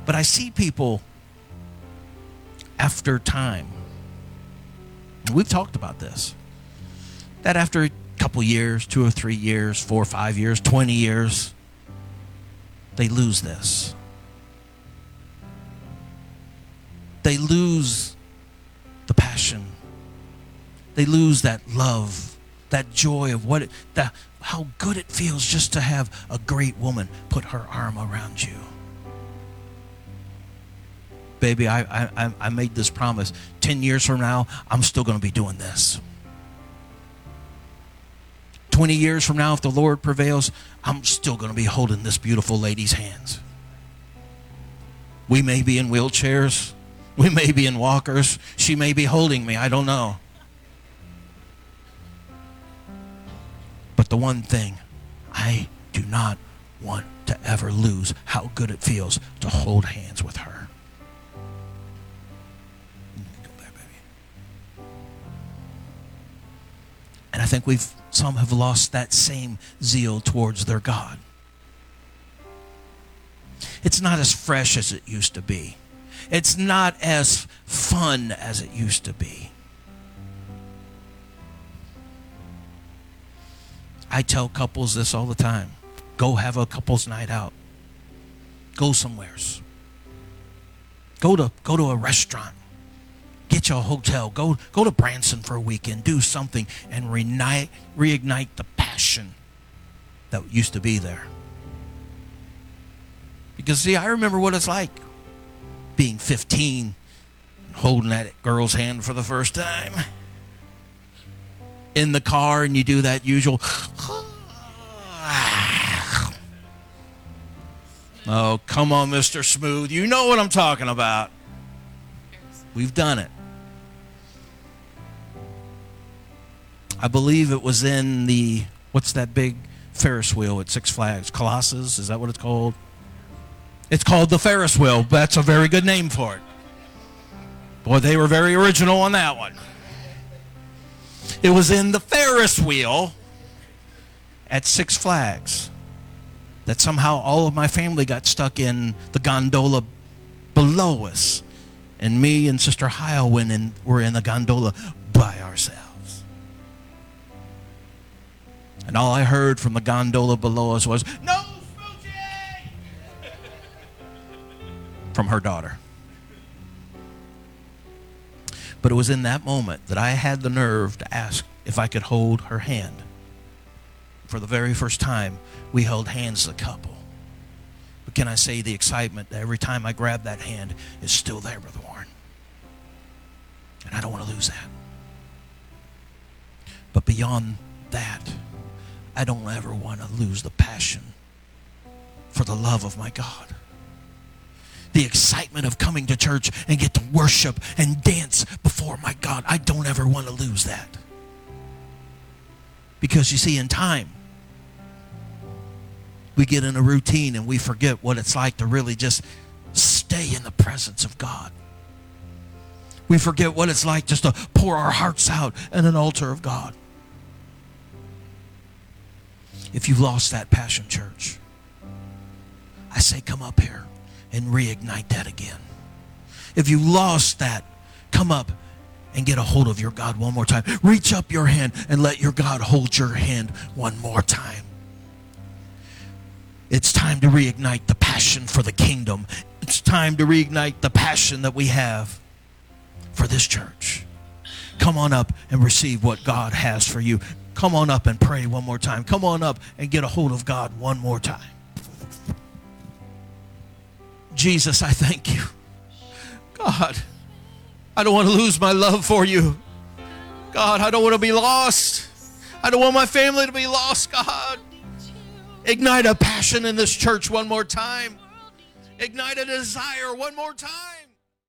But 0.08 0.16
I 0.16 0.24
see 0.24 0.50
people 0.50 1.02
after 2.80 3.20
time 3.20 3.68
We've 5.34 5.48
talked 5.48 5.76
about 5.76 6.00
this. 6.00 6.36
That 7.42 7.56
after 7.56 7.84
a 7.84 7.92
couple 8.18 8.44
years, 8.44 8.86
two 8.86 9.06
or 9.06 9.12
three 9.12 9.36
years, 9.36 9.84
four 9.84 10.02
or 10.02 10.06
five 10.06 10.38
years, 10.38 10.60
20 10.60 10.94
years, 10.94 11.54
they 12.96 13.08
lose 13.08 13.42
this. 13.42 13.96
They 17.24 17.38
lose 17.38 18.15
the 19.08 19.14
passion. 19.14 19.66
They 20.96 21.06
lose 21.06 21.42
that 21.42 21.62
love, 21.70 22.38
that 22.70 22.94
joy 22.94 23.34
of 23.34 23.46
what 23.46 23.64
it, 23.64 23.72
that, 23.96 24.14
how 24.42 24.68
good 24.78 24.98
it 24.98 25.08
feels 25.08 25.46
just 25.46 25.74
to 25.74 25.82
have 25.82 26.26
a 26.30 26.38
great 26.38 26.78
woman 26.78 27.10
put 27.30 27.46
her 27.46 27.66
arm 27.70 27.98
around 27.98 28.44
you 28.44 28.56
baby, 31.46 31.68
I, 31.68 31.82
I, 32.18 32.34
I 32.40 32.50
made 32.50 32.74
this 32.74 32.90
promise. 32.90 33.32
10 33.62 33.84
years 33.84 34.04
from 34.04 34.20
now, 34.20 34.48
I'm 34.68 34.82
still 34.82 35.04
going 35.04 35.18
to 35.18 35.22
be 35.22 35.30
doing 35.30 35.58
this. 35.58 36.02
20 38.72 38.96
years 38.96 39.24
from 39.24 39.38
now, 39.38 39.54
if 39.54 39.62
the 39.62 39.70
Lord 39.70 40.02
prevails, 40.02 40.52
I'm 40.84 41.04
still 41.04 41.38
going 41.38 41.52
to 41.52 41.56
be 41.56 41.66
holding 41.66 42.02
this 42.02 42.18
beautiful 42.18 42.60
lady's 42.60 42.94
hands. 42.94 43.40
We 45.30 45.44
may 45.44 45.62
be 45.62 45.78
in 45.78 45.90
wheelchairs. 45.90 46.74
We 47.18 47.30
may 47.30 47.52
be 47.52 47.66
in 47.66 47.80
walkers. 47.80 48.38
She 48.58 48.76
may 48.76 48.94
be 48.94 49.06
holding 49.06 49.46
me. 49.46 49.56
I 49.56 49.70
don't 49.70 49.86
know. 49.86 50.18
But 53.96 54.10
the 54.10 54.18
one 54.18 54.42
thing, 54.42 54.78
I 55.32 55.70
do 55.94 56.04
not 56.04 56.38
want 56.82 57.06
to 57.28 57.38
ever 57.46 57.72
lose 57.72 58.14
how 58.26 58.52
good 58.54 58.70
it 58.70 58.82
feels 58.82 59.20
to 59.40 59.50
hold 59.50 59.86
hands 59.86 60.24
with 60.24 60.38
her. 60.38 60.68
And 67.36 67.42
I 67.42 67.46
think 67.46 67.68
we've 67.68 67.86
some 68.12 68.36
have 68.36 68.54
lost 68.54 68.94
that 68.94 69.12
same 69.12 69.60
zeal 69.84 70.22
towards 70.22 70.64
their 70.64 70.80
God. 70.80 71.20
It's 73.84 74.00
not 74.00 74.20
as 74.20 74.32
fresh 74.32 74.78
as 74.78 74.94
it 74.94 75.04
used 75.06 75.34
to 75.34 75.42
be. 75.42 75.76
It's 76.32 76.58
not 76.58 76.96
as 77.02 77.48
fun 77.66 78.32
as 78.32 78.62
it 78.62 78.72
used 78.72 79.04
to 79.06 79.14
be. 79.14 79.52
I 84.10 84.22
tell 84.22 84.48
couples 84.48 84.96
this 84.96 85.14
all 85.14 85.26
the 85.26 85.36
time. 85.36 85.72
Go 86.18 86.36
have 86.36 86.58
a 86.58 86.66
couples 86.66 87.08
night 87.08 87.30
out. 87.30 87.54
Go 88.76 88.92
somewheres. 88.94 89.62
Go 91.20 91.36
to 91.36 91.52
go 91.64 91.76
to 91.76 91.92
a 91.92 91.96
restaurant 91.96 92.56
get 93.56 93.70
you 93.70 93.78
a 93.78 93.82
hotel. 93.82 94.30
Go 94.30 94.58
go 94.72 94.84
to 94.84 94.92
Branson 94.92 95.40
for 95.40 95.56
a 95.56 95.62
weekend. 95.62 96.04
Do 96.04 96.22
something 96.22 96.68
and 96.90 97.06
reignite, 97.06 97.70
reignite 97.98 98.50
the 98.56 98.64
passion 98.78 99.34
that 100.30 100.52
used 100.52 100.74
to 100.74 100.82
be 100.82 100.98
there. 100.98 101.24
Because 103.58 103.80
see, 103.80 103.96
I 103.96 104.08
remember 104.08 104.40
what 104.40 104.54
it's 104.54 104.68
like 104.68 104.92
being 105.96 106.18
15, 106.18 106.96
holding 107.74 108.10
that 108.10 108.42
girl's 108.42 108.74
hand 108.74 109.04
for 109.04 109.14
the 109.14 109.24
first 109.24 109.56
time 109.56 109.94
in 111.96 112.12
the 112.12 112.22
car, 112.22 112.64
and 112.64 112.76
you 112.76 112.84
do 112.84 113.02
that 113.02 113.26
usual. 113.26 113.60
Oh, 118.28 118.60
come 118.66 118.92
on, 118.92 119.12
Mr. 119.12 119.46
Smooth. 119.46 119.92
You 119.92 120.08
know 120.08 120.26
what 120.26 120.40
I'm 120.40 120.50
talking 120.50 120.88
about. 120.88 121.30
We've 122.74 122.92
done 122.92 123.20
it. 123.20 123.30
I 127.00 127.08
believe 127.08 127.52
it 127.52 127.62
was 127.62 127.84
in 127.84 128.26
the, 128.26 128.64
what's 128.94 129.12
that 129.12 129.36
big 129.36 129.58
Ferris 129.94 130.36
wheel 130.36 130.60
at 130.60 130.72
Six 130.72 130.90
Flags? 130.90 131.30
Colossus? 131.30 132.00
Is 132.00 132.08
that 132.08 132.20
what 132.20 132.30
it's 132.30 132.40
called? 132.40 132.74
It's 133.90 134.04
called 134.04 134.30
the 134.30 134.40
Ferris 134.40 134.78
wheel. 134.78 135.04
That's 135.04 135.38
a 135.38 135.42
very 135.42 135.68
good 135.68 135.86
name 135.86 136.10
for 136.10 136.36
it. 136.36 136.42
Boy, 137.84 138.00
they 138.00 138.18
were 138.18 138.28
very 138.28 138.56
original 138.56 139.00
on 139.02 139.12
that 139.12 139.38
one. 139.38 139.54
It 141.44 141.52
was 141.52 141.70
in 141.70 141.92
the 141.92 142.00
Ferris 142.00 142.60
wheel 142.60 143.14
at 144.50 144.66
Six 144.66 144.98
Flags 144.98 145.70
that 146.66 146.82
somehow 146.82 147.18
all 147.18 147.48
of 147.48 147.54
my 147.54 147.68
family 147.68 148.06
got 148.06 148.26
stuck 148.26 148.60
in 148.60 148.96
the 149.12 149.20
gondola 149.20 149.84
below 150.56 151.06
us. 151.06 151.44
And 152.00 152.22
me 152.22 152.48
and 152.48 152.60
Sister 152.60 152.88
Heil 152.88 153.30
went 153.30 153.74
were 153.86 154.02
in 154.02 154.14
the 154.14 154.22
gondola 154.22 154.74
by 155.14 155.40
ourselves. 155.42 156.24
And 158.88 158.98
all 158.98 159.12
I 159.12 159.24
heard 159.24 159.60
from 159.60 159.74
the 159.74 159.82
gondola 159.82 160.38
below 160.38 160.76
us 160.76 160.86
was, 160.86 161.06
No 161.22 161.45
from 165.16 165.28
her 165.28 165.40
daughter. 165.40 165.80
But 168.82 168.92
it 168.92 168.96
was 168.96 169.10
in 169.10 169.22
that 169.22 169.46
moment 169.46 169.88
that 169.88 169.98
I 169.98 170.10
had 170.10 170.42
the 170.42 170.50
nerve 170.50 170.98
to 170.98 171.14
ask 171.14 171.46
if 171.64 171.80
I 171.80 171.88
could 171.88 172.02
hold 172.04 172.42
her 172.42 172.60
hand. 172.60 173.02
For 174.28 174.42
the 174.42 174.46
very 174.46 174.74
first 174.74 175.00
time, 175.00 175.40
we 175.72 175.84
held 175.84 176.10
hands 176.10 176.46
as 176.46 176.54
a 176.54 176.58
couple. 176.58 176.98
But 178.04 178.14
can 178.14 178.28
I 178.28 178.36
say 178.36 178.62
the 178.62 178.74
excitement 178.74 179.30
that 179.30 179.40
every 179.40 179.58
time 179.58 179.86
I 179.86 179.94
grab 179.94 180.24
that 180.24 180.42
hand 180.42 180.76
is 181.02 181.14
still 181.14 181.40
there, 181.40 181.62
Brother 181.62 181.80
Warren? 181.88 182.08
And 183.86 183.96
I 183.96 184.02
don't 184.02 184.12
want 184.12 184.26
to 184.26 184.34
lose 184.34 184.50
that. 184.50 184.68
But 186.92 187.06
beyond 187.06 187.56
that, 187.92 188.34
I 189.16 189.24
don't 189.24 189.48
ever 189.48 189.74
want 189.74 190.02
to 190.02 190.12
lose 190.12 190.44
the 190.44 190.50
passion 190.50 191.14
for 192.32 192.44
the 192.44 192.56
love 192.56 192.84
of 192.84 192.98
my 192.98 193.12
God. 193.12 193.55
The 194.96 195.06
excitement 195.06 195.66
of 195.66 195.78
coming 195.78 196.06
to 196.06 196.16
church 196.16 196.50
and 196.70 196.80
get 196.80 196.94
to 196.94 197.04
worship 197.12 197.60
and 197.78 198.02
dance 198.02 198.46
before 198.64 198.96
my 199.04 199.14
God. 199.20 199.44
I 199.46 199.58
don't 199.58 199.86
ever 199.88 200.08
want 200.08 200.28
to 200.28 200.32
lose 200.32 200.64
that. 200.64 200.88
Because 203.02 203.30
you 203.30 203.38
see, 203.38 203.58
in 203.58 203.68
time, 203.68 204.10
we 206.38 206.46
get 206.46 206.64
in 206.64 206.78
a 206.78 206.82
routine 206.82 207.36
and 207.36 207.46
we 207.46 207.58
forget 207.58 208.02
what 208.02 208.18
it's 208.18 208.38
like 208.38 208.56
to 208.58 208.66
really 208.66 208.96
just 208.96 209.22
stay 209.74 210.34
in 210.34 210.44
the 210.44 210.52
presence 210.52 211.04
of 211.04 211.18
God. 211.18 211.52
We 213.10 213.18
forget 213.18 213.54
what 213.54 213.68
it's 213.68 213.86
like 213.86 214.06
just 214.06 214.24
to 214.24 214.32
pour 214.54 214.78
our 214.78 214.92
hearts 214.92 215.30
out 215.30 215.54
in 215.74 215.84
an 215.86 215.98
altar 215.98 216.32
of 216.32 216.42
God. 216.42 216.74
If 219.74 219.90
you've 219.90 220.00
lost 220.00 220.32
that 220.32 220.52
passion, 220.52 220.88
church, 220.88 221.38
I 222.94 223.00
say 223.00 223.20
come 223.20 223.42
up 223.42 223.60
here 223.60 223.86
and 224.32 224.46
reignite 224.46 225.10
that 225.10 225.28
again. 225.28 225.60
If 226.56 226.70
you 226.70 226.80
lost 226.80 227.40
that, 227.40 227.64
come 228.12 228.32
up 228.32 228.52
and 229.14 229.26
get 229.26 229.38
a 229.38 229.44
hold 229.44 229.68
of 229.68 229.80
your 229.80 229.92
God 229.92 230.18
one 230.18 230.34
more 230.34 230.46
time. 230.46 230.64
Reach 230.84 231.14
up 231.14 231.32
your 231.32 231.46
hand 231.46 231.74
and 231.90 232.02
let 232.04 232.20
your 232.20 232.32
God 232.32 232.62
hold 232.62 232.98
your 232.98 233.14
hand 233.14 233.50
one 233.76 233.98
more 234.00 234.22
time. 234.22 234.64
It's 236.70 236.92
time 236.92 237.20
to 237.22 237.28
reignite 237.28 237.88
the 237.88 237.96
passion 237.96 238.48
for 238.48 238.64
the 238.64 238.72
kingdom. 238.72 239.28
It's 239.62 239.82
time 239.82 240.18
to 240.18 240.26
reignite 240.26 240.82
the 240.82 240.90
passion 240.90 241.44
that 241.44 241.56
we 241.56 241.68
have 241.68 242.20
for 243.14 243.28
this 243.28 243.46
church. 243.46 244.06
Come 244.80 244.98
on 244.98 245.14
up 245.14 245.32
and 245.50 245.64
receive 245.64 246.04
what 246.04 246.24
God 246.24 246.54
has 246.54 246.88
for 246.88 247.00
you. 247.00 247.20
Come 247.54 247.74
on 247.74 247.90
up 247.90 248.08
and 248.08 248.20
pray 248.20 248.46
one 248.46 248.64
more 248.64 248.78
time. 248.78 249.04
Come 249.04 249.24
on 249.24 249.42
up 249.42 249.60
and 249.78 249.90
get 249.90 250.04
a 250.04 250.08
hold 250.08 250.32
of 250.32 250.44
God 250.44 250.78
one 250.78 251.00
more 251.00 251.20
time. 251.20 251.55
Jesus, 254.36 254.82
I 254.82 254.92
thank 254.92 255.34
you. 255.34 255.42
God, 256.54 256.98
I 257.98 258.04
don't 258.04 258.14
want 258.14 258.28
to 258.28 258.34
lose 258.34 258.60
my 258.60 258.72
love 258.72 259.06
for 259.06 259.26
you. 259.26 259.58
God, 260.52 260.82
I 260.82 260.90
don't 260.90 261.04
want 261.04 261.14
to 261.14 261.20
be 261.20 261.32
lost. 261.32 262.08
I 262.62 262.70
don't 262.70 262.82
want 262.82 262.94
my 262.94 263.06
family 263.06 263.46
to 263.46 263.52
be 263.52 263.68
lost, 263.68 264.12
God. 264.12 264.60
Ignite 265.66 266.06
a 266.06 266.16
passion 266.16 266.66
in 266.66 266.76
this 266.76 266.96
church 266.96 267.30
one 267.30 267.48
more 267.48 267.64
time. 267.64 268.18
Ignite 269.00 269.38
a 269.38 269.46
desire 269.46 270.16
one 270.16 270.36
more 270.36 270.54
time. 270.54 271.15